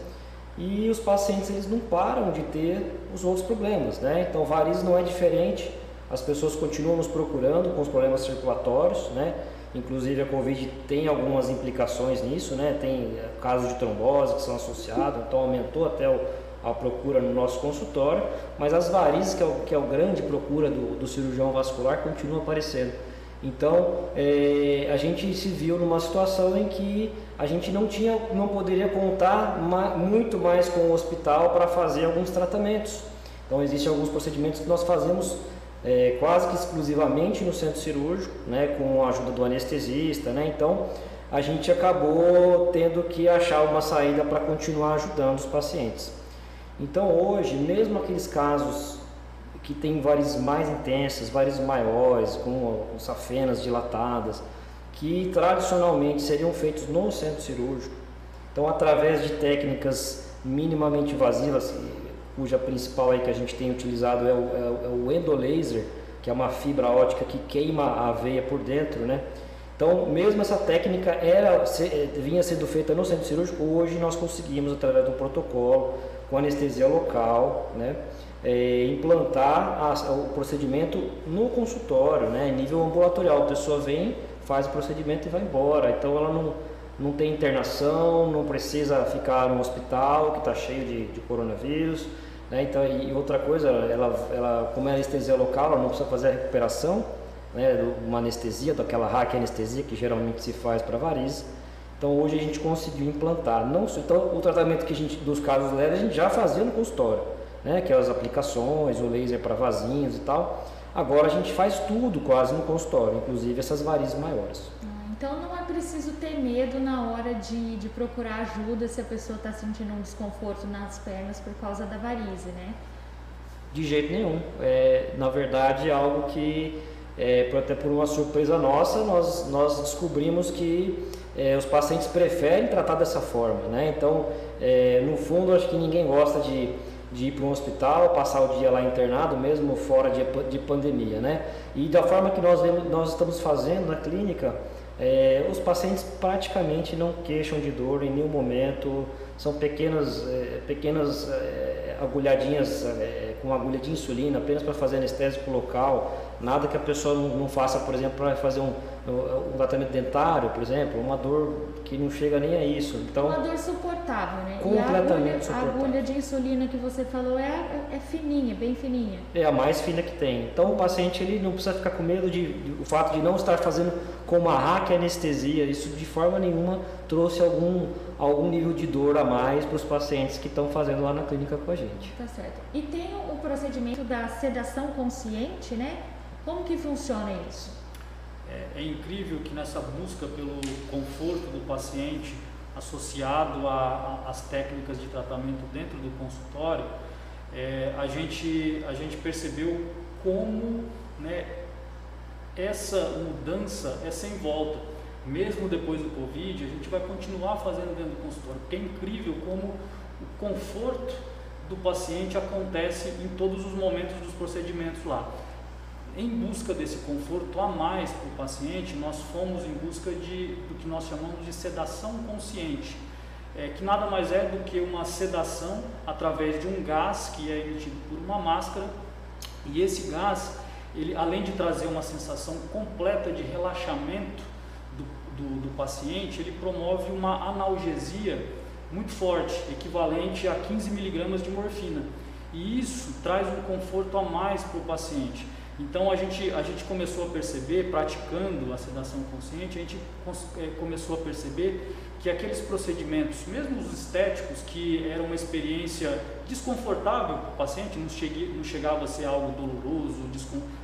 E 0.57 0.87
os 0.89 0.99
pacientes 0.99 1.49
eles 1.49 1.67
não 1.67 1.79
param 1.79 2.31
de 2.31 2.43
ter 2.43 2.99
os 3.13 3.23
outros 3.23 3.45
problemas, 3.45 3.99
né? 3.99 4.27
Então, 4.29 4.45
varizes 4.45 4.83
não 4.83 4.97
é 4.97 5.01
diferente 5.01 5.71
as 6.13 6.21
pessoas 6.21 6.55
continuam 6.55 6.97
nos 6.97 7.07
procurando 7.07 7.75
com 7.75 7.81
os 7.81 7.87
problemas 7.87 8.21
circulatórios, 8.21 9.09
né? 9.15 9.33
Inclusive 9.73 10.21
a 10.21 10.25
Covid 10.27 10.69
tem 10.87 11.07
algumas 11.07 11.49
implicações 11.49 12.21
nisso, 12.21 12.53
né? 12.53 12.77
Tem 12.79 13.17
eh, 13.17 13.29
casos 13.41 13.69
de 13.69 13.79
trombose 13.79 14.35
que 14.35 14.43
são 14.43 14.55
associados, 14.55 15.23
então 15.27 15.39
aumentou 15.39 15.87
até 15.87 16.07
o, 16.07 16.19
a 16.63 16.71
procura 16.71 17.19
no 17.19 17.33
nosso 17.33 17.59
consultório, 17.59 18.23
mas 18.59 18.75
as 18.75 18.89
varizes, 18.89 19.33
que 19.33 19.41
é 19.41 19.45
o, 19.47 19.55
que 19.65 19.73
é 19.73 19.77
o 19.77 19.87
grande 19.87 20.21
procura 20.21 20.69
do, 20.69 20.99
do 20.99 21.07
cirurgião 21.07 21.51
vascular, 21.51 22.03
continuam 22.03 22.43
aparecendo. 22.43 22.93
Então, 23.43 24.05
é, 24.15 24.89
a 24.93 24.95
gente 24.95 25.33
se 25.33 25.49
viu 25.49 25.77
numa 25.77 25.99
situação 25.99 26.57
em 26.57 26.69
que 26.69 27.11
a 27.37 27.45
gente 27.45 27.71
não 27.71 27.87
tinha, 27.87 28.17
não 28.33 28.47
poderia 28.47 28.87
contar 28.87 29.59
ma, 29.61 29.89
muito 29.97 30.37
mais 30.37 30.69
com 30.69 30.79
o 30.79 30.93
hospital 30.93 31.49
para 31.49 31.67
fazer 31.67 32.05
alguns 32.05 32.29
tratamentos. 32.29 33.01
Então, 33.45 33.61
existem 33.61 33.91
alguns 33.91 34.09
procedimentos 34.09 34.61
que 34.61 34.67
nós 34.67 34.83
fazemos 34.83 35.35
é, 35.83 36.15
quase 36.19 36.47
que 36.47 36.55
exclusivamente 36.55 37.43
no 37.43 37.53
centro 37.53 37.79
cirúrgico, 37.79 38.33
né, 38.47 38.75
com 38.77 39.03
a 39.03 39.09
ajuda 39.09 39.31
do 39.31 39.43
anestesista, 39.43 40.31
né, 40.31 40.53
então 40.55 40.87
a 41.31 41.41
gente 41.41 41.71
acabou 41.71 42.67
tendo 42.71 43.03
que 43.03 43.27
achar 43.27 43.63
uma 43.63 43.81
saída 43.81 44.23
para 44.23 44.39
continuar 44.39 44.93
ajudando 44.93 45.39
os 45.39 45.45
pacientes. 45.45 46.11
Então 46.79 47.11
hoje, 47.11 47.55
mesmo 47.55 47.99
aqueles 47.99 48.27
casos 48.27 48.99
que 49.63 49.73
têm 49.73 50.01
varizes 50.01 50.39
mais 50.39 50.69
intensas, 50.69 51.29
varizes 51.29 51.65
maiores, 51.65 52.35
com 52.35 52.85
safenas 52.97 53.63
dilatadas, 53.63 54.43
que 54.93 55.31
tradicionalmente 55.33 56.21
seriam 56.21 56.53
feitos 56.53 56.87
no 56.87 57.11
centro 57.11 57.41
cirúrgico, 57.41 57.95
então 58.51 58.67
através 58.67 59.23
de 59.23 59.29
técnicas 59.37 60.31
minimamente 60.45 61.13
invasivas, 61.13 61.73
cuja 62.35 62.57
principal 62.57 63.11
aí 63.11 63.19
que 63.19 63.29
a 63.29 63.33
gente 63.33 63.55
tem 63.55 63.71
utilizado 63.71 64.27
é 64.27 64.33
o, 64.33 64.49
é, 64.53 64.85
é 64.85 64.89
o 64.89 65.11
endolaser, 65.11 65.85
que 66.21 66.29
é 66.29 66.33
uma 66.33 66.49
fibra 66.49 66.87
ótica 66.87 67.25
que 67.25 67.37
queima 67.37 68.09
a 68.09 68.11
veia 68.11 68.41
por 68.41 68.59
dentro, 68.59 69.01
né? 69.01 69.21
Então, 69.75 70.05
mesmo 70.05 70.41
essa 70.41 70.55
técnica 70.55 71.11
era, 71.11 71.63
é, 71.79 72.09
vinha 72.15 72.43
sendo 72.43 72.65
feita 72.67 72.93
no 72.93 73.03
centro 73.03 73.25
cirúrgico, 73.25 73.63
hoje 73.63 73.95
nós 73.95 74.15
conseguimos, 74.15 74.73
através 74.73 75.05
do 75.05 75.11
protocolo, 75.11 75.95
com 76.29 76.37
anestesia 76.37 76.87
local, 76.87 77.71
né, 77.75 77.95
é, 78.43 78.85
implantar 78.85 79.77
a, 79.79 80.11
o 80.11 80.29
procedimento 80.33 80.97
no 81.25 81.49
consultório, 81.49 82.29
né, 82.29 82.51
nível 82.51 82.83
ambulatorial. 82.83 83.43
A 83.43 83.45
pessoa 83.45 83.79
vem, 83.79 84.15
faz 84.45 84.65
o 84.67 84.69
procedimento 84.69 85.27
e 85.27 85.31
vai 85.31 85.41
embora. 85.41 85.91
Então, 85.91 86.17
ela 86.17 86.31
não, 86.31 86.53
não 86.99 87.11
tem 87.13 87.33
internação, 87.33 88.31
não 88.31 88.43
precisa 88.43 89.03
ficar 89.05 89.49
no 89.49 89.59
hospital 89.59 90.33
que 90.33 90.39
está 90.39 90.53
cheio 90.53 90.85
de, 90.85 91.07
de 91.07 91.19
coronavírus. 91.21 92.05
Né? 92.51 92.63
Então, 92.63 92.85
e 92.85 93.11
outra 93.13 93.39
coisa, 93.39 93.69
ela, 93.69 94.29
ela, 94.33 94.71
como 94.75 94.89
é 94.89 94.93
anestesia 94.93 95.35
local, 95.35 95.67
ela 95.71 95.77
não 95.77 95.87
precisa 95.87 96.09
fazer 96.09 96.27
a 96.27 96.31
recuperação, 96.31 97.05
né, 97.53 97.93
uma 98.05 98.17
anestesia, 98.17 98.73
daquela 98.73 99.07
hack 99.07 99.35
anestesia 99.35 99.83
que 99.83 99.95
geralmente 99.95 100.41
se 100.43 100.53
faz 100.53 100.81
para 100.81 100.97
varizes. 100.97 101.45
Então 102.03 102.19
hoje 102.19 102.37
a 102.37 102.41
gente 102.41 102.59
conseguiu 102.59 103.07
implantar. 103.07 103.65
Não, 103.65 103.85
então 103.85 104.35
o 104.35 104.41
tratamento 104.41 104.85
que 104.85 104.91
a 104.91 104.95
gente 104.95 105.15
dos 105.17 105.39
casos 105.39 105.71
leves 105.71 105.99
a 105.99 106.01
gente 106.01 106.13
já 106.13 106.29
fazia 106.29 106.61
no 106.61 106.71
consultório, 106.73 107.23
né, 107.63 107.81
que 107.81 107.93
é 107.93 107.97
as 107.97 108.09
aplicações, 108.09 108.99
o 108.99 109.07
laser 109.07 109.39
para 109.39 109.55
vasinhos 109.55 110.15
e 110.17 110.19
tal. 110.19 110.65
Agora 110.93 111.27
a 111.27 111.29
gente 111.29 111.51
faz 111.51 111.79
tudo 111.79 112.19
quase 112.19 112.53
no 112.53 112.63
consultório, 112.63 113.17
inclusive 113.17 113.59
essas 113.59 113.81
varizes 113.81 114.17
maiores. 114.17 114.61
Ah, 114.83 114.87
Então 115.11 115.41
não 115.41 115.57
é 115.57 115.63
preciso 115.63 116.11
ter 116.13 116.37
medo 116.37 116.79
na 116.79 117.11
hora 117.11 117.33
de, 117.33 117.77
de 117.77 117.89
procurar 117.89 118.41
ajuda 118.41 118.87
se 118.87 119.01
a 119.01 119.03
pessoa 119.03 119.37
está 119.37 119.51
sentindo 119.51 119.91
um 119.93 120.01
desconforto 120.01 120.67
nas 120.67 120.99
pernas 120.99 121.39
por 121.39 121.53
causa 121.55 121.85
da 121.85 121.97
varize, 121.97 122.49
né? 122.49 122.73
De 123.73 123.83
jeito 123.83 124.13
nenhum. 124.13 124.39
É, 124.61 125.13
na 125.17 125.29
verdade, 125.29 125.89
é 125.89 125.93
algo 125.93 126.27
que, 126.29 126.79
é, 127.17 127.49
até 127.57 127.73
por 127.73 127.91
uma 127.91 128.05
surpresa 128.05 128.55
nossa, 128.59 129.03
nós, 129.03 129.49
nós 129.49 129.79
descobrimos 129.79 130.51
que 130.51 131.11
é, 131.35 131.57
os 131.57 131.65
pacientes 131.65 132.05
preferem 132.05 132.67
tratar 132.67 132.95
dessa 132.95 133.19
forma. 133.19 133.67
Né? 133.69 133.95
Então, 133.97 134.27
é, 134.61 135.01
no 135.03 135.17
fundo, 135.17 135.53
acho 135.55 135.67
que 135.69 135.75
ninguém 135.75 136.05
gosta 136.05 136.39
de, 136.41 136.69
de 137.13 137.27
ir 137.27 137.31
para 137.31 137.45
um 137.45 137.51
hospital, 137.51 138.09
passar 138.09 138.41
o 138.41 138.57
dia 138.57 138.69
lá 138.71 138.81
internado, 138.81 139.37
mesmo 139.37 139.75
fora 139.75 140.09
de, 140.09 140.23
de 140.49 140.59
pandemia. 140.59 141.19
Né? 141.19 141.45
E 141.75 141.87
da 141.87 142.03
forma 142.03 142.31
que 142.31 142.41
nós, 142.41 142.59
nós 142.89 143.09
estamos 143.09 143.39
fazendo 143.39 143.87
na 143.87 143.95
clínica, 143.95 144.55
é, 144.99 145.47
os 145.49 145.59
pacientes 145.59 146.03
praticamente 146.19 146.95
não 146.95 147.13
queixam 147.23 147.59
de 147.59 147.71
dor 147.71 148.03
em 148.03 148.09
nenhum 148.09 148.27
momento, 148.27 149.05
são 149.37 149.53
pequenas, 149.53 150.27
é, 150.27 150.61
pequenas 150.67 151.29
é, 151.29 151.82
agulhadinhas 152.03 152.85
é, 152.85 153.35
com 153.41 153.53
agulha 153.53 153.79
de 153.79 153.91
insulina, 153.91 154.37
apenas 154.37 154.63
para 154.63 154.73
fazer 154.73 154.97
anestésico 154.97 155.51
local, 155.51 156.17
nada 156.39 156.67
que 156.67 156.77
a 156.77 156.79
pessoa 156.79 157.13
não, 157.13 157.29
não 157.37 157.49
faça, 157.49 157.79
por 157.79 157.93
exemplo, 157.93 158.17
para 158.17 158.35
fazer 158.35 158.61
um, 158.61 158.73
um 159.07 159.57
tratamento 159.57 159.91
dentário, 159.91 160.49
por 160.49 160.63
exemplo, 160.63 160.99
uma 160.99 161.17
dor 161.17 161.69
que 161.83 161.97
não 161.97 162.09
chega 162.09 162.39
nem 162.39 162.55
a 162.55 162.63
isso. 162.63 162.95
Então, 162.97 163.27
uma 163.27 163.39
dor 163.39 163.57
suportável, 163.57 164.43
né? 164.45 164.59
Completamente 164.61 165.11
a 165.11 165.15
agulha, 165.15 165.41
suportável. 165.41 165.69
A 165.69 165.75
agulha 165.75 166.03
de 166.03 166.11
insulina 166.13 166.67
que 166.67 166.77
você 166.77 167.03
falou 167.03 167.37
é, 167.37 167.65
é 167.91 167.99
fininha, 167.99 168.55
bem 168.55 168.73
fininha. 168.75 169.19
É 169.35 169.43
a 169.43 169.51
mais 169.51 169.81
fina 169.81 170.01
que 170.01 170.17
tem. 170.17 170.45
Então 170.45 170.73
o 170.73 170.75
paciente 170.77 171.21
ele 171.21 171.39
não 171.39 171.51
precisa 171.51 171.75
ficar 171.75 171.91
com 171.91 172.03
medo 172.03 172.29
de, 172.29 172.53
de 172.53 172.81
o 172.81 172.85
fato 172.85 173.13
de 173.13 173.21
não 173.21 173.35
estar 173.35 173.57
fazendo 173.57 173.91
com 174.25 174.37
uma 174.37 174.57
hack 174.57 174.91
anestesia. 174.91 175.65
Isso 175.65 175.89
de 175.89 176.05
forma 176.05 176.39
nenhuma 176.39 176.79
trouxe 177.07 177.41
algum 177.41 177.87
algum 178.17 178.49
nível 178.49 178.73
de 178.73 178.87
dor 178.87 179.17
a 179.17 179.23
mais 179.23 179.65
para 179.65 179.75
os 179.75 179.83
pacientes 179.83 180.37
que 180.37 180.47
estão 180.47 180.69
fazendo 180.69 181.01
lá 181.01 181.13
na 181.13 181.23
clínica 181.23 181.57
com 181.57 181.71
a 181.71 181.75
gente. 181.75 182.11
Tá 182.17 182.27
certo. 182.27 182.61
E 182.73 182.81
tem 182.81 183.09
o 183.29 183.35
procedimento 183.37 184.03
da 184.03 184.27
sedação 184.27 184.87
consciente, 184.87 185.75
né? 185.75 186.01
Como 186.45 186.63
que 186.63 186.77
funciona 186.77 187.33
isso? 187.49 187.71
É, 188.49 188.79
é 188.79 188.83
incrível 188.83 189.39
que 189.39 189.53
nessa 189.53 189.79
busca 189.79 190.27
pelo 190.27 190.59
conforto 190.89 191.47
do 191.51 191.65
paciente 191.65 192.35
associado 192.75 193.67
às 193.67 194.41
técnicas 194.41 194.99
de 194.99 195.07
tratamento 195.07 195.63
dentro 195.71 195.97
do 195.97 196.17
consultório, 196.17 196.85
é, 197.53 197.93
a, 197.97 198.07
gente, 198.07 198.83
a 198.87 198.93
gente 198.93 199.15
percebeu 199.17 199.91
como 200.23 200.85
né, 201.19 201.45
essa 202.55 203.09
mudança 203.17 204.01
é 204.05 204.11
sem 204.11 204.37
volta. 204.37 204.79
Mesmo 205.25 205.69
depois 205.69 206.01
do 206.01 206.09
Covid, 206.09 206.65
a 206.65 206.67
gente 206.67 206.89
vai 206.89 206.99
continuar 206.99 207.55
fazendo 207.57 207.95
dentro 207.95 208.11
do 208.11 208.23
consultório, 208.23 208.59
porque 208.59 208.75
é 208.75 208.79
incrível 208.79 209.35
como 209.45 209.73
o 210.21 210.25
conforto 210.37 211.15
do 211.69 211.77
paciente 211.77 212.37
acontece 212.37 213.09
em 213.23 213.29
todos 213.37 213.65
os 213.65 213.71
momentos 213.71 214.15
dos 214.17 214.33
procedimentos 214.33 215.03
lá. 215.05 215.31
Em 216.15 216.29
busca 216.29 216.73
desse 216.73 216.97
conforto 216.97 217.59
a 217.59 217.67
mais 217.67 218.11
para 218.11 218.27
o 218.27 218.31
paciente, 218.31 218.95
nós 218.95 219.17
fomos 219.31 219.63
em 219.63 219.73
busca 219.73 220.11
de, 220.11 220.55
do 220.67 220.77
que 220.77 220.87
nós 220.87 221.07
chamamos 221.07 221.43
de 221.45 221.53
sedação 221.53 222.19
consciente, 222.23 222.95
é, 223.55 223.69
que 223.69 223.83
nada 223.83 224.07
mais 224.07 224.31
é 224.31 224.45
do 224.45 224.63
que 224.63 224.79
uma 224.79 225.05
sedação 225.05 225.83
através 226.05 226.61
de 226.61 226.67
um 226.67 226.83
gás 226.83 227.33
que 227.35 227.51
é 227.51 227.61
emitido 227.61 227.95
por 228.09 228.19
uma 228.19 228.37
máscara, 228.37 228.85
e 229.65 229.81
esse 229.81 230.11
gás, 230.11 230.57
ele, 230.95 231.15
além 231.15 231.43
de 231.43 231.51
trazer 231.53 231.87
uma 231.87 232.01
sensação 232.01 232.55
completa 232.71 233.31
de 233.31 233.41
relaxamento 233.41 234.43
do, 234.97 235.03
do, 235.35 235.61
do 235.61 235.75
paciente, 235.75 236.39
ele 236.39 236.51
promove 236.59 237.11
uma 237.11 237.49
analgesia 237.49 238.45
muito 238.91 239.11
forte, 239.11 239.55
equivalente 239.71 240.47
a 240.47 240.55
15 240.55 240.91
miligramas 240.91 241.41
de 241.41 241.49
morfina. 241.49 242.03
E 242.53 242.79
isso 242.79 243.15
traz 243.23 243.47
um 243.47 243.63
conforto 243.63 244.15
a 244.17 244.21
mais 244.21 244.63
para 244.63 244.79
o 244.79 244.83
paciente. 244.83 245.47
Então 245.79 246.11
a 246.11 246.15
gente, 246.15 246.51
a 246.51 246.61
gente 246.61 246.83
começou 246.83 247.25
a 247.25 247.29
perceber, 247.29 247.89
praticando 247.89 248.71
a 248.71 248.77
sedação 248.77 249.19
consciente, 249.31 249.79
a 249.79 249.81
gente 249.81 249.97
é, 250.57 250.67
começou 250.79 251.15
a 251.15 251.19
perceber 251.19 251.95
que 252.19 252.29
aqueles 252.29 252.59
procedimentos, 252.61 253.45
mesmo 253.47 253.81
os 253.81 253.91
estéticos, 253.91 254.61
que 254.67 255.05
eram 255.09 255.25
uma 255.25 255.35
experiência 255.35 256.21
desconfortável 256.47 257.37
para 257.37 257.49
o 257.49 257.55
paciente, 257.57 257.97
não, 257.97 258.07
cheguei, 258.07 258.47
não 258.55 258.63
chegava 258.63 259.03
a 259.03 259.07
ser 259.07 259.25
algo 259.25 259.51
doloroso, 259.59 260.21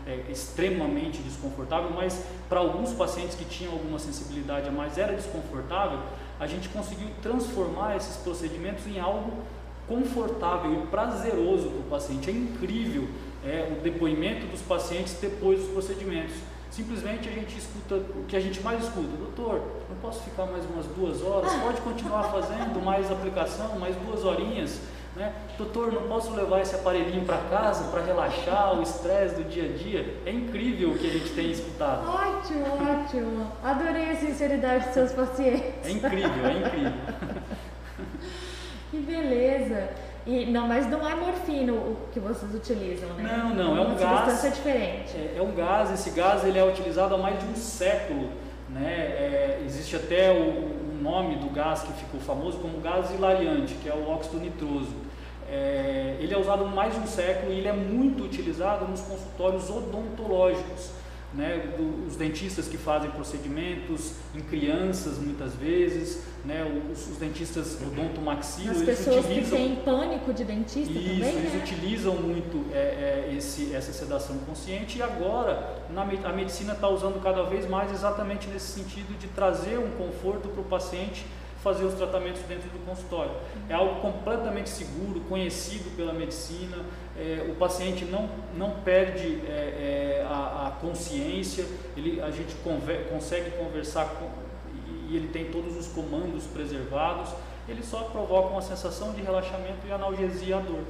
é, 0.09 0.31
extremamente 0.31 1.21
desconfortável, 1.21 1.91
mas 1.91 2.25
para 2.49 2.59
alguns 2.59 2.91
pacientes 2.93 3.35
que 3.35 3.45
tinham 3.45 3.73
alguma 3.73 3.99
sensibilidade 3.99 4.67
a 4.67 4.71
mais 4.71 4.97
era 4.97 5.13
desconfortável, 5.13 5.99
a 6.39 6.47
gente 6.47 6.67
conseguiu 6.69 7.09
transformar 7.21 7.95
esses 7.95 8.17
procedimentos 8.17 8.87
em 8.87 8.99
algo 8.99 9.43
confortável 9.87 10.83
e 10.83 10.87
prazeroso 10.87 11.69
para 11.69 11.79
o 11.79 11.83
paciente. 11.83 12.29
É 12.29 12.33
incrível 12.33 13.07
é, 13.45 13.71
o 13.71 13.81
depoimento 13.81 14.47
dos 14.47 14.61
pacientes 14.61 15.15
depois 15.21 15.59
dos 15.59 15.69
procedimentos. 15.69 16.35
Simplesmente 16.71 17.27
a 17.27 17.31
gente 17.31 17.57
escuta 17.57 17.95
o 17.95 18.25
que 18.27 18.35
a 18.35 18.39
gente 18.39 18.61
mais 18.61 18.83
escuta, 18.83 19.07
doutor, 19.17 19.61
não 19.89 19.97
posso 20.01 20.23
ficar 20.23 20.45
mais 20.45 20.63
umas 20.65 20.85
duas 20.85 21.21
horas, 21.21 21.51
pode 21.53 21.81
continuar 21.81 22.23
fazendo 22.25 22.79
mais 22.83 23.11
aplicação, 23.11 23.77
mais 23.79 23.95
duas 23.95 24.23
horinhas. 24.23 24.79
Né? 25.19 25.33
Doutor, 25.57 25.91
não 25.91 26.03
posso 26.03 26.33
levar 26.33 26.61
esse 26.61 26.73
aparelhinho 26.73 27.25
para 27.25 27.39
casa 27.49 27.91
para 27.91 28.01
relaxar 28.01 28.79
o 28.79 28.81
estresse 28.81 29.35
do 29.35 29.43
dia 29.43 29.65
a 29.65 29.77
dia? 29.77 30.15
É 30.25 30.31
incrível 30.31 30.91
o 30.91 30.97
que 30.97 31.07
a 31.07 31.09
gente 31.09 31.31
tem 31.31 31.51
escutado. 31.51 32.07
Ótimo, 32.07 32.65
ótimo. 32.65 33.51
Adorei 33.61 34.11
a 34.11 34.15
sinceridade 34.15 34.85
dos 34.85 34.93
seus 34.93 35.11
pacientes. 35.11 35.85
É 35.85 35.91
incrível, 35.91 36.45
é 36.45 36.57
incrível. 36.57 36.93
que 38.89 38.97
beleza. 38.99 39.89
E, 40.25 40.45
não, 40.45 40.69
mas 40.69 40.87
não 40.87 41.05
é 41.05 41.13
morfina 41.13 41.73
o 41.73 41.97
que 42.13 42.19
vocês 42.21 42.55
utilizam, 42.55 43.09
né? 43.15 43.23
Não, 43.23 43.53
não, 43.53 43.77
é 43.77 43.81
um 43.81 43.85
uma 43.87 43.95
gás. 43.95 44.19
substância 44.19 44.51
diferente. 44.51 45.17
É, 45.17 45.35
é, 45.37 45.41
um 45.41 45.53
gás, 45.53 45.91
esse 45.91 46.11
gás 46.11 46.45
ele 46.45 46.57
é 46.57 46.63
utilizado 46.63 47.13
há 47.15 47.17
mais 47.17 47.37
de 47.37 47.45
um 47.45 47.55
século. 47.55 48.29
Né? 48.69 48.89
É, 48.89 49.63
existe 49.65 49.97
até 49.97 50.31
o, 50.31 50.43
o, 50.43 50.99
nome 51.01 51.37
do 51.37 51.49
gás 51.49 51.81
que 51.81 51.91
ficou 51.93 52.21
famoso 52.21 52.59
como 52.59 52.79
gás 52.79 53.11
hilariante, 53.11 53.73
que 53.75 53.89
é 53.89 53.93
o 53.93 54.07
óxido 54.07 54.37
nitroso. 54.37 55.08
É, 55.51 56.17
ele 56.19 56.33
é 56.33 56.37
usado 56.37 56.63
há 56.63 56.67
mais 56.67 56.93
de 56.93 56.99
um 56.99 57.07
século 57.07 57.51
e 57.51 57.57
ele 57.57 57.67
é 57.67 57.73
muito 57.73 58.23
utilizado 58.23 58.87
nos 58.87 59.01
consultórios 59.01 59.69
odontológicos 59.69 60.91
né, 61.33 61.75
do, 61.77 62.07
os 62.07 62.15
dentistas 62.15 62.67
que 62.67 62.77
fazem 62.77 63.09
procedimentos 63.11 64.13
em 64.35 64.39
crianças 64.39 65.19
muitas 65.19 65.53
vezes, 65.53 66.23
né, 66.43 66.65
os, 66.91 67.07
os 67.07 67.17
dentistas 67.17 67.77
odontomaxilo, 67.81 68.71
As 68.71 68.81
pessoas 68.81 69.25
utilizam, 69.25 69.57
que 69.57 69.65
têm 69.65 69.75
pânico 69.75 70.33
de 70.33 70.43
dentista 70.43 70.91
isso, 70.91 71.19
também, 71.19 71.37
eles 71.37 71.53
né? 71.53 71.61
utilizam 71.63 72.15
muito 72.15 72.65
é, 72.73 73.27
é, 73.29 73.35
esse, 73.37 73.75
essa 73.75 73.93
sedação 73.93 74.37
consciente 74.39 74.97
e 74.97 75.03
agora 75.03 75.83
na, 75.91 76.01
a 76.01 76.33
medicina 76.33 76.73
está 76.73 76.89
usando 76.89 77.21
cada 77.21 77.43
vez 77.43 77.69
mais 77.69 77.91
exatamente 77.91 78.47
nesse 78.47 78.79
sentido 78.79 79.17
de 79.19 79.27
trazer 79.27 79.77
um 79.77 79.91
conforto 79.91 80.49
para 80.49 80.61
o 80.61 80.65
paciente 80.65 81.25
fazer 81.63 81.83
os 81.83 81.93
tratamentos 81.93 82.41
dentro 82.43 82.69
do 82.69 82.85
consultório. 82.85 83.31
É 83.69 83.73
algo 83.73 84.01
completamente 84.01 84.69
seguro, 84.69 85.19
conhecido 85.21 85.95
pela 85.95 86.13
medicina, 86.13 86.77
é, 87.17 87.45
o 87.49 87.55
paciente 87.55 88.05
não, 88.05 88.29
não 88.55 88.71
perde 88.79 89.41
é, 89.45 90.21
é, 90.21 90.25
a, 90.27 90.67
a, 90.67 90.71
consciência, 90.79 91.65
ele, 91.97 92.21
a 92.21 92.31
gente 92.31 92.55
conver, 92.63 93.09
consegue 93.09 93.51
conversar 93.51 94.05
com, 94.05 94.29
e 95.09 95.15
ele 95.15 95.27
tem 95.27 95.45
todos 95.45 95.75
os 95.75 95.87
comandos 95.87 96.45
preservados, 96.45 97.29
ele 97.67 97.83
só 97.83 98.03
provoca 98.03 98.49
uma 98.49 98.61
sensação 98.61 99.11
de 99.11 99.21
relaxamento 99.21 99.85
e 99.87 99.91
analgesia 99.91 100.57
à 100.57 100.59
dor. 100.59 100.83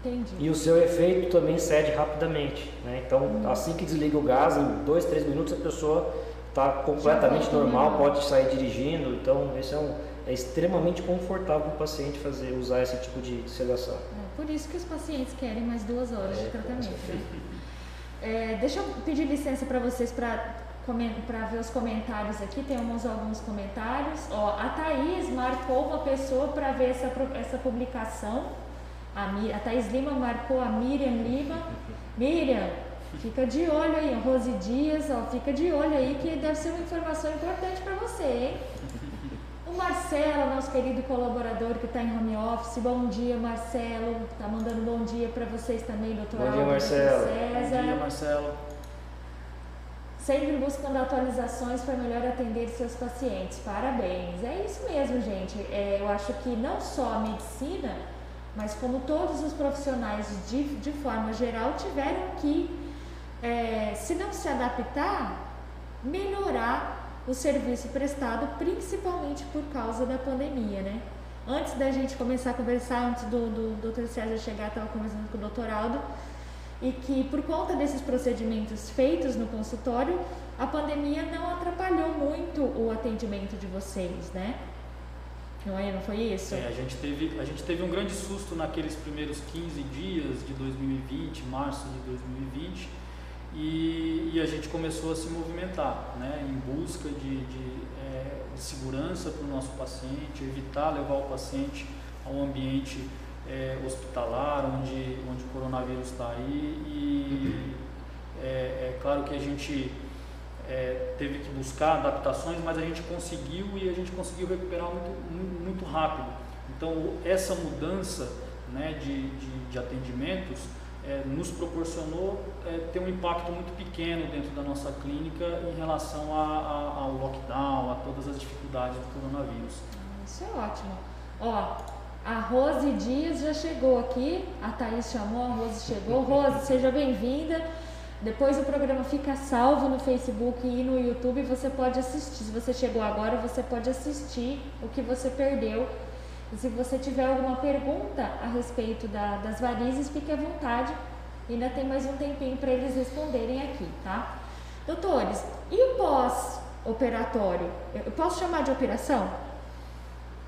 Entendi. 0.00 0.34
E 0.38 0.50
o 0.50 0.54
seu 0.54 0.82
efeito 0.82 1.30
também 1.30 1.58
cede 1.58 1.92
rapidamente. 1.92 2.70
Né? 2.84 3.02
Então, 3.06 3.22
hum. 3.22 3.50
assim 3.50 3.74
que 3.74 3.84
desliga 3.84 4.18
o 4.18 4.22
gás, 4.22 4.56
em 4.56 4.84
dois, 4.84 5.04
três 5.04 5.26
minutos 5.26 5.52
a 5.52 5.56
pessoa 5.56 6.12
está 6.54 6.70
completamente 6.70 7.52
normal, 7.52 7.98
pode 7.98 8.24
sair 8.24 8.48
dirigindo. 8.48 9.12
Então, 9.14 9.52
esse 9.58 9.74
é, 9.74 9.78
um, 9.78 9.92
é 10.24 10.32
extremamente 10.32 11.02
confortável 11.02 11.62
para 11.62 11.74
o 11.74 11.78
paciente 11.78 12.18
fazer, 12.20 12.52
usar 12.52 12.82
esse 12.82 12.96
tipo 12.98 13.20
de 13.20 13.48
sedação. 13.50 13.94
É 13.94 14.36
por 14.36 14.48
isso 14.48 14.68
que 14.68 14.76
os 14.76 14.84
pacientes 14.84 15.34
querem 15.34 15.62
mais 15.62 15.82
duas 15.82 16.12
horas 16.12 16.38
é, 16.38 16.44
de 16.44 16.50
tratamento. 16.50 16.90
Né? 17.08 17.20
É, 18.22 18.56
deixa 18.60 18.78
eu 18.78 18.84
pedir 19.04 19.24
licença 19.24 19.66
para 19.66 19.80
vocês 19.80 20.12
para 20.12 20.62
para 21.26 21.46
ver 21.46 21.60
os 21.60 21.70
comentários 21.70 22.42
aqui, 22.42 22.62
temos 22.62 23.06
alguns 23.06 23.40
comentários. 23.40 24.28
Ó, 24.30 24.50
a 24.50 24.68
Thaís 24.68 25.30
marcou 25.30 25.86
uma 25.86 26.00
pessoa 26.00 26.48
para 26.48 26.72
ver 26.72 26.90
essa, 26.90 27.10
essa 27.34 27.56
publicação. 27.56 28.48
A, 29.16 29.30
a 29.30 29.58
Thaís 29.60 29.90
Lima 29.90 30.10
marcou 30.10 30.60
a 30.60 30.66
Miriam 30.66 31.22
Lima. 31.22 31.56
Miriam, 32.18 32.68
Fica 33.20 33.46
de 33.46 33.68
olho 33.68 33.96
aí, 33.96 34.14
Rose 34.24 34.50
Dias, 34.52 35.06
ó, 35.10 35.24
fica 35.30 35.52
de 35.52 35.72
olho 35.72 35.96
aí 35.96 36.18
que 36.20 36.36
deve 36.36 36.54
ser 36.54 36.70
uma 36.70 36.80
informação 36.80 37.32
importante 37.32 37.80
para 37.82 37.94
você, 37.94 38.22
hein? 38.24 38.56
O 39.66 39.72
Marcelo, 39.76 40.54
nosso 40.54 40.70
querido 40.70 41.02
colaborador 41.04 41.74
que 41.74 41.86
está 41.86 42.02
em 42.02 42.16
home 42.16 42.36
office, 42.36 42.78
bom 42.82 43.06
dia 43.08 43.36
Marcelo, 43.36 44.20
tá 44.38 44.46
mandando 44.46 44.82
bom 44.82 45.04
dia 45.04 45.28
para 45.28 45.46
vocês 45.46 45.82
também, 45.82 46.14
doutor 46.14 46.38
Bom 46.38 46.52
dia 46.52 46.64
Marcelo. 46.64 47.24
César. 47.24 47.76
Bom 47.76 47.82
dia 47.82 47.96
Marcelo. 47.96 48.54
sempre 50.18 50.56
buscando 50.56 50.96
atualizações 50.96 51.80
para 51.82 51.94
melhor 51.96 52.26
atender 52.26 52.68
seus 52.68 52.94
pacientes. 52.94 53.58
Parabéns. 53.64 54.42
É 54.44 54.64
isso 54.66 54.84
mesmo, 54.88 55.20
gente. 55.20 55.58
É, 55.70 55.98
eu 56.00 56.08
acho 56.08 56.32
que 56.34 56.50
não 56.50 56.80
só 56.80 57.14
a 57.14 57.18
medicina, 57.20 57.94
mas 58.56 58.74
como 58.74 59.00
todos 59.00 59.42
os 59.42 59.52
profissionais 59.52 60.26
de, 60.48 60.62
de 60.76 60.92
forma 60.92 61.32
geral 61.32 61.74
tiveram 61.76 62.36
que, 62.40 62.70
é, 63.44 63.94
se 63.94 64.14
não 64.14 64.32
se 64.32 64.48
adaptar, 64.48 65.38
melhorar 66.02 67.22
o 67.28 67.34
serviço 67.34 67.88
prestado, 67.88 68.56
principalmente 68.56 69.44
por 69.52 69.62
causa 69.64 70.06
da 70.06 70.16
pandemia, 70.16 70.80
né? 70.80 71.02
Antes 71.46 71.74
da 71.74 71.90
gente 71.90 72.16
começar 72.16 72.52
a 72.52 72.54
conversar, 72.54 73.10
antes 73.10 73.24
do, 73.24 73.50
do 73.50 73.92
Dr. 73.92 74.06
César 74.06 74.38
chegar, 74.38 74.68
estava 74.68 74.86
conversando 74.86 75.30
com 75.30 75.36
o. 75.36 75.74
Aldo, 75.74 76.00
e 76.80 76.92
que 76.92 77.24
por 77.24 77.42
conta 77.42 77.76
desses 77.76 78.00
procedimentos 78.00 78.88
feitos 78.88 79.36
no 79.36 79.46
consultório, 79.48 80.18
a 80.58 80.66
pandemia 80.66 81.24
não 81.24 81.50
atrapalhou 81.52 82.14
muito 82.14 82.62
o 82.62 82.90
atendimento 82.90 83.58
de 83.58 83.66
vocês, 83.66 84.32
né? 84.32 84.58
Não 85.66 85.78
é? 85.78 85.92
Não 85.92 86.00
foi 86.00 86.16
isso? 86.16 86.54
É, 86.54 86.66
a 86.66 86.70
gente 86.70 86.96
teve, 86.96 87.38
a 87.38 87.44
gente 87.44 87.62
teve 87.62 87.82
um 87.82 87.90
grande 87.90 88.12
susto 88.12 88.54
naqueles 88.54 88.94
primeiros 88.94 89.40
15 89.52 89.82
dias 89.82 90.46
de 90.46 90.54
2020, 90.54 91.42
março 91.44 91.86
de 91.88 91.98
2020, 92.10 92.88
e, 93.54 94.32
e 94.34 94.40
a 94.40 94.46
gente 94.46 94.68
começou 94.68 95.12
a 95.12 95.16
se 95.16 95.28
movimentar, 95.28 96.16
né, 96.18 96.44
em 96.48 96.74
busca 96.74 97.08
de, 97.08 97.44
de, 97.44 97.76
é, 98.04 98.42
de 98.54 98.60
segurança 98.60 99.30
para 99.30 99.44
o 99.44 99.48
nosso 99.48 99.70
paciente, 99.70 100.42
evitar 100.42 100.90
levar 100.90 101.14
o 101.14 101.22
paciente 101.22 101.86
a 102.26 102.30
um 102.30 102.44
ambiente 102.44 103.08
é, 103.48 103.78
hospitalar, 103.86 104.64
onde, 104.66 105.18
onde 105.30 105.44
o 105.44 105.48
coronavírus 105.52 106.10
está 106.10 106.30
aí, 106.30 106.82
e 106.86 107.74
é, 108.42 108.46
é, 108.46 108.98
claro 109.00 109.22
que 109.22 109.34
a 109.34 109.38
gente 109.38 109.92
é, 110.68 111.14
teve 111.16 111.38
que 111.38 111.50
buscar 111.50 111.98
adaptações, 111.98 112.58
mas 112.64 112.76
a 112.76 112.80
gente 112.80 113.02
conseguiu 113.02 113.66
e 113.76 113.88
a 113.88 113.92
gente 113.92 114.10
conseguiu 114.12 114.48
recuperar 114.48 114.90
muito, 114.90 115.62
muito 115.62 115.84
rápido. 115.84 116.26
Então, 116.76 117.14
essa 117.24 117.54
mudança 117.54 118.32
né, 118.72 118.98
de, 119.00 119.28
de, 119.28 119.70
de 119.70 119.78
atendimentos 119.78 120.60
é, 121.06 121.22
nos 121.26 121.50
proporcionou 121.50 122.40
é, 122.66 122.78
ter 122.92 122.98
um 122.98 123.08
impacto 123.08 123.52
muito 123.52 123.76
pequeno 123.76 124.30
dentro 124.30 124.50
da 124.50 124.62
nossa 124.62 124.90
clínica 125.02 125.44
em 125.70 125.76
relação 125.76 126.34
a, 126.34 126.42
a, 126.42 127.02
ao 127.02 127.12
lockdown, 127.12 127.92
a 127.92 127.94
todas 127.96 128.28
as 128.28 128.38
dificuldades 128.38 128.96
do 128.96 129.20
coronavírus. 129.20 129.74
Isso 130.24 130.44
é 130.44 130.58
ótimo. 130.58 130.92
Ó, 131.40 131.76
a 132.24 132.40
Rose 132.40 132.90
Dias 132.92 133.40
já 133.40 133.52
chegou 133.52 133.98
aqui, 133.98 134.44
a 134.62 134.70
Thaís 134.70 135.10
chamou, 135.10 135.44
a 135.44 135.54
Rose 135.56 135.84
chegou. 135.92 136.22
Rose, 136.22 136.64
seja 136.66 136.90
bem-vinda. 136.90 137.62
Depois 138.22 138.58
o 138.58 138.62
programa 138.62 139.04
fica 139.04 139.36
salvo 139.36 139.86
no 139.86 139.98
Facebook 139.98 140.66
e 140.66 140.82
no 140.82 140.98
YouTube, 140.98 141.42
você 141.42 141.68
pode 141.68 141.98
assistir. 141.98 142.44
Se 142.44 142.50
você 142.50 142.72
chegou 142.72 143.02
agora, 143.02 143.36
você 143.36 143.62
pode 143.62 143.90
assistir 143.90 144.58
o 144.82 144.88
que 144.88 145.02
você 145.02 145.28
perdeu 145.28 145.86
se 146.58 146.68
você 146.68 146.98
tiver 146.98 147.26
alguma 147.26 147.56
pergunta 147.56 148.22
a 148.42 148.46
respeito 148.46 149.08
da, 149.08 149.38
das 149.38 149.60
varizes, 149.60 150.08
fique 150.08 150.30
à 150.30 150.36
vontade. 150.36 150.92
Ainda 151.48 151.68
tem 151.68 151.84
mais 151.84 152.06
um 152.06 152.16
tempinho 152.16 152.56
para 152.56 152.70
eles 152.70 152.94
responderem 152.94 153.62
aqui, 153.62 153.86
tá? 154.02 154.38
Doutores, 154.86 155.44
e 155.70 155.92
o 155.92 155.96
pós-operatório? 155.96 157.68
Eu 157.94 158.12
posso 158.12 158.40
chamar 158.40 158.62
de 158.62 158.70
operação? 158.70 159.28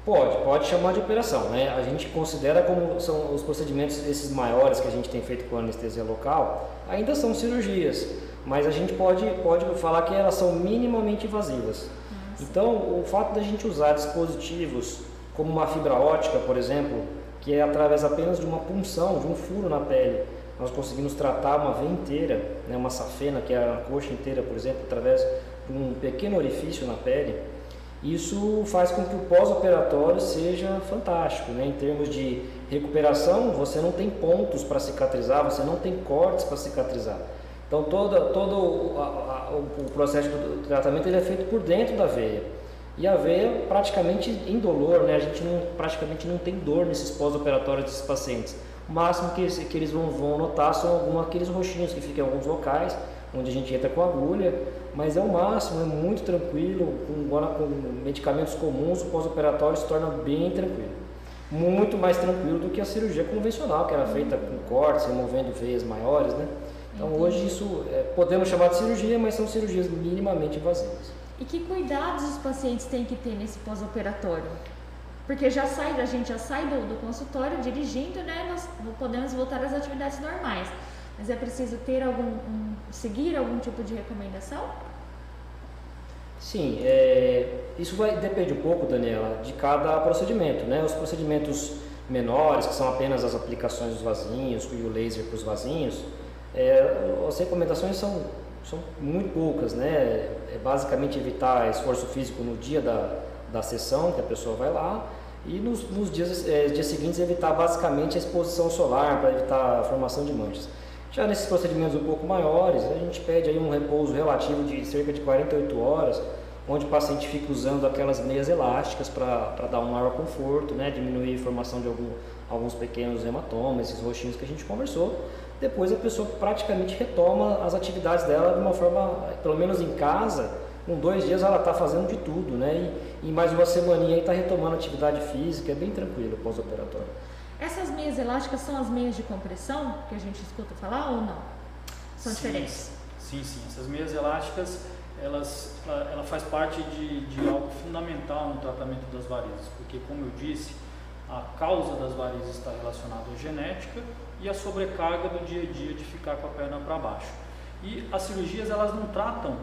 Pode, 0.05 0.37
pode 0.45 0.67
chamar 0.67 0.93
de 0.93 1.01
operação, 1.01 1.51
né? 1.51 1.69
A 1.69 1.83
gente 1.83 2.09
considera 2.09 2.63
como 2.63 3.01
são 3.01 3.35
os 3.35 3.43
procedimentos 3.43 3.99
esses 4.07 4.31
maiores 4.31 4.79
que 4.79 4.87
a 4.87 4.91
gente 4.91 5.09
tem 5.09 5.21
feito 5.21 5.51
com 5.51 5.59
anestesia 5.59 6.05
local, 6.05 6.71
ainda 6.89 7.15
são 7.15 7.35
cirurgias, 7.35 8.07
mas 8.45 8.67
a 8.67 8.71
gente 8.71 8.93
pode, 8.93 9.29
pode 9.43 9.65
falar 9.81 10.03
que 10.03 10.15
elas 10.15 10.35
são 10.35 10.53
minimamente 10.53 11.27
invasivas. 11.27 11.89
Nossa. 12.31 12.43
Então, 12.45 12.69
o 12.69 13.05
fato 13.05 13.35
da 13.35 13.41
gente 13.41 13.67
usar 13.67 13.95
dispositivos 13.95 15.01
como 15.37 15.53
uma 15.53 15.67
fibra 15.67 15.95
ótica, 15.95 16.39
por 16.39 16.57
exemplo, 16.57 17.05
que 17.41 17.55
é 17.55 17.63
através 17.63 18.03
apenas 18.03 18.41
de 18.41 18.47
uma 18.47 18.59
punção, 18.59 19.19
de 19.21 19.27
um 19.27 19.35
furo 19.35 19.69
na 19.69 19.81
pele, 19.81 20.25
nós 20.59 20.71
conseguimos 20.71 21.15
tratar 21.15 21.57
uma 21.57 21.73
veia 21.75 21.91
inteira, 21.91 22.43
né, 22.67 22.77
uma 22.77 22.89
safena, 22.89 23.41
que 23.41 23.53
é 23.53 23.59
a 23.59 23.83
coxa 23.89 24.13
inteira, 24.13 24.43
por 24.43 24.57
exemplo, 24.57 24.81
através 24.85 25.21
de 25.69 25.77
um 25.77 25.95
pequeno 25.95 26.39
orifício 26.39 26.87
na 26.87 26.95
pele. 26.95 27.39
Isso 28.03 28.63
faz 28.67 28.91
com 28.91 29.05
que 29.05 29.15
o 29.15 29.21
pós-operatório 29.21 30.21
seja 30.21 30.81
fantástico, 30.89 31.51
né? 31.53 31.67
em 31.67 31.73
termos 31.73 32.09
de 32.09 32.43
recuperação, 32.71 33.53
você 33.53 33.81
não 33.81 33.91
tem 33.91 34.09
pontos 34.11 34.63
para 34.63 34.79
cicatrizar, 34.79 35.45
você 35.45 35.63
não 35.63 35.77
tem 35.77 35.97
cortes 35.99 36.45
para 36.45 36.57
cicatrizar. 36.57 37.19
Então 37.67 37.83
todo, 37.85 38.33
todo 38.33 38.55
o, 38.55 38.99
a, 38.99 39.51
o 39.51 39.91
processo 39.91 40.29
do 40.29 40.67
tratamento 40.69 41.09
ele 41.09 41.17
é 41.17 41.21
feito 41.21 41.49
por 41.49 41.61
dentro 41.61 41.97
da 41.97 42.07
veia. 42.07 42.43
E 42.99 43.07
a 43.07 43.15
veia 43.15 43.65
praticamente 43.69 44.31
indolor, 44.47 45.01
né? 45.03 45.17
A 45.17 45.19
gente 45.19 45.43
não, 45.43 45.61
praticamente 45.77 46.27
não 46.27 46.39
tem 46.39 46.59
dor 46.59 46.87
nesses 46.87 47.11
pós-operatórios 47.11 47.85
desses 47.85 48.01
pacientes. 48.01 48.57
O 48.89 48.93
máximo 48.93 49.31
que, 49.31 49.47
que 49.67 49.77
eles 49.77 49.91
vão, 49.91 50.11
vão 50.11 50.39
notar 50.39 50.75
são 50.75 50.93
alguns 50.93 51.27
aqueles 51.27 51.49
roxinhos 51.49 51.93
que 51.93 52.01
ficam 52.01 52.25
em 52.25 52.29
alguns 52.29 52.47
locais, 52.47 52.97
onde 53.37 53.51
a 53.51 53.53
gente 53.53 53.75
entra 53.75 53.91
com 53.91 54.03
agulha, 54.03 54.55
mas 54.95 55.17
é 55.17 55.21
o 55.21 55.29
máximo, 55.29 55.83
é 55.83 55.85
muito 55.85 56.23
tranquilo, 56.23 56.95
com, 57.07 57.29
com 57.29 57.67
medicamentos 58.03 58.55
comuns, 58.55 59.03
o 59.03 59.07
pós-operatório 59.07 59.77
se 59.77 59.87
torna 59.87 60.07
bem 60.07 60.51
tranquilo. 60.53 60.89
Muito 61.51 61.99
mais 61.99 62.17
tranquilo 62.17 62.59
do 62.59 62.71
que 62.71 62.81
a 62.81 62.85
cirurgia 62.85 63.25
convencional, 63.25 63.87
que 63.87 63.95
era 63.95 64.07
feita 64.07 64.37
com 64.39 64.57
cortes, 64.69 65.05
removendo 65.07 65.53
veias 65.53 65.83
maiores, 65.83 66.33
né? 66.33 66.49
Então 66.95 67.13
hoje 67.21 67.47
isso 67.47 67.85
é, 67.93 68.05
podemos 68.17 68.49
chamar 68.49 68.69
de 68.69 68.77
cirurgia, 68.77 69.19
mas 69.19 69.35
são 69.35 69.47
cirurgias 69.47 69.87
minimamente 69.89 70.59
invasivas. 70.59 71.13
E 71.39 71.45
que 71.45 71.61
cuidados 71.61 72.25
os 72.25 72.39
pacientes 72.39 72.87
têm 72.87 73.05
que 73.05 73.15
ter 73.17 73.35
nesse 73.35 73.59
pós-operatório? 73.59 74.51
Porque 75.27 75.51
já 75.51 75.67
sai, 75.67 76.01
a 76.01 76.05
gente 76.07 76.29
já 76.29 76.39
sai 76.39 76.67
do, 76.67 76.89
do 76.89 77.01
consultório 77.01 77.59
dirigindo, 77.59 78.23
né? 78.23 78.47
Nós 78.49 78.69
podemos 78.99 79.33
voltar 79.35 79.63
às 79.63 79.75
atividades 79.75 80.21
normais. 80.21 80.69
Mas 81.19 81.29
é 81.29 81.37
preciso 81.37 81.77
ter 81.79 82.03
algum, 82.03 82.23
um, 82.23 82.75
seguir 82.91 83.37
algum 83.37 83.59
tipo 83.59 83.83
de 83.83 83.95
recomendação? 83.95 84.71
Sim, 86.39 86.79
é, 86.83 87.65
isso 87.79 87.97
vai 87.97 88.17
depende 88.19 88.53
um 88.53 88.61
pouco, 88.61 88.87
Daniela, 88.87 89.43
de 89.43 89.53
cada 89.55 89.99
procedimento, 90.01 90.65
né? 90.65 90.85
Os 90.85 90.93
procedimentos 90.93 91.73
menores, 92.09 92.67
que 92.67 92.75
são 92.75 92.89
apenas 92.89 93.25
as 93.25 93.35
aplicações 93.35 93.95
dos 93.95 94.03
vasinhos 94.03 94.69
e 94.71 94.77
o 94.77 94.93
laser 94.93 95.25
para 95.25 95.35
os 95.35 95.43
vasinhos, 95.43 96.05
é, 96.55 96.87
as 97.27 97.39
recomendações 97.39 97.97
são 97.97 98.23
são 98.69 98.81
muito 99.01 99.33
poucas, 99.33 99.73
né? 99.73 100.29
É 100.53 100.59
basicamente 100.63 101.19
evitar 101.19 101.71
esforço 101.71 102.07
físico 102.07 102.43
no 102.43 102.57
dia 102.57 102.81
da, 102.81 103.17
da 103.53 103.63
sessão, 103.63 104.13
que 104.13 104.21
a 104.21 104.25
pessoa 104.25 104.57
vai 104.57 104.73
lá, 104.73 105.07
e 105.47 105.59
nos, 105.61 105.89
nos 105.91 106.11
dias, 106.11 106.49
é, 106.49 106.67
dias 106.67 106.87
seguintes 106.87 107.21
evitar 107.21 107.53
basicamente 107.53 108.17
a 108.17 108.19
exposição 108.19 108.69
solar 108.69 109.21
para 109.21 109.31
evitar 109.31 109.81
a 109.81 109.85
formação 109.85 110.25
de 110.25 110.33
manchas. 110.33 110.69
Já 111.13 111.27
nesses 111.27 111.47
procedimentos 111.47 111.95
um 111.95 112.05
pouco 112.05 112.27
maiores, 112.27 112.83
a 112.85 112.95
gente 112.95 113.21
pede 113.21 113.49
aí 113.49 113.59
um 113.59 113.71
repouso 113.71 114.13
relativo 114.13 114.65
de 114.65 114.85
cerca 114.85 115.13
de 115.13 115.21
48 115.21 115.81
horas, 115.81 116.21
onde 116.69 116.85
o 116.85 116.89
paciente 116.89 117.29
fica 117.29 117.53
usando 117.53 117.87
aquelas 117.87 118.19
meias 118.19 118.49
elásticas 118.49 119.09
para 119.09 119.69
dar 119.71 119.79
um 119.79 119.93
maior 119.93 120.13
conforto, 120.13 120.75
né? 120.75 120.91
diminuir 120.91 121.37
a 121.37 121.39
formação 121.39 121.81
de 121.81 121.87
algum, 121.87 122.11
alguns 122.51 122.75
pequenos 122.75 123.25
hematomas, 123.25 123.89
esses 123.89 124.03
roxinhos 124.03 124.37
que 124.37 124.45
a 124.45 124.49
gente 124.49 124.65
conversou, 124.65 125.15
depois 125.61 125.93
a 125.93 125.97
pessoa 125.97 126.29
praticamente 126.39 126.95
retoma 126.97 127.65
as 127.65 127.75
atividades 127.75 128.25
dela 128.27 128.55
de 128.55 128.61
uma 128.61 128.73
forma, 128.73 129.29
pelo 129.43 129.57
menos 129.57 129.81
em 129.81 129.95
casa, 129.97 130.51
com 130.85 130.99
dois 130.99 131.25
dias 131.25 131.43
ela 131.43 131.59
está 131.59 131.75
fazendo 131.75 132.09
de 132.09 132.17
tudo, 132.19 132.57
né? 132.57 132.93
E 133.23 133.29
em 133.29 133.33
mais 133.33 133.53
uma 133.53 133.67
semaninha 133.67 134.19
está 134.19 134.33
retomando 134.33 134.77
atividade 134.77 135.21
física, 135.33 135.73
é 135.73 135.75
bem 135.75 135.91
tranquilo 135.91 136.37
pós-operatório. 136.43 137.09
Essas 137.59 137.91
meias 137.91 138.19
elásticas 138.19 138.61
são 138.61 138.77
as 138.79 138.89
meias 138.89 139.17
de 139.17 139.23
compressão 139.23 139.95
que 140.09 140.15
a 140.15 140.19
gente 140.19 140.41
escuta 140.43 140.75
falar 140.75 141.11
ou 141.11 141.23
não? 141.23 141.39
São 142.19 142.33
sim, 142.33 142.49
diferentes? 142.49 142.91
Sim, 143.19 143.43
sim. 143.43 143.61
Essas 143.67 143.87
meias 143.87 144.15
elásticas, 144.15 144.81
elas, 145.23 145.75
ela, 145.87 146.11
ela 146.13 146.23
faz 146.23 146.43
parte 146.43 146.83
de, 146.83 147.27
de 147.27 147.49
algo 147.49 147.71
fundamental 147.83 148.51
no 148.51 148.61
tratamento 148.61 149.11
das 149.11 149.25
varizes, 149.25 149.69
porque 149.79 149.99
como 150.07 150.27
eu 150.27 150.31
disse, 150.37 150.75
a 151.29 151.43
causa 151.59 151.97
das 151.97 152.13
varizes 152.13 152.57
está 152.57 152.71
relacionada 152.71 153.25
à 153.35 153.39
genética 153.39 154.01
e 154.41 154.49
a 154.49 154.55
sobrecarga 154.55 155.29
do 155.29 155.45
dia 155.47 155.63
a 155.63 155.67
dia 155.67 155.95
de 155.95 156.05
ficar 156.05 156.37
com 156.37 156.47
a 156.47 156.51
perna 156.51 156.79
para 156.79 156.99
baixo. 156.99 157.29
E 157.83 158.07
as 158.13 158.23
cirurgias 158.23 158.71
elas 158.71 158.95
não 158.95 159.07
tratam 159.09 159.57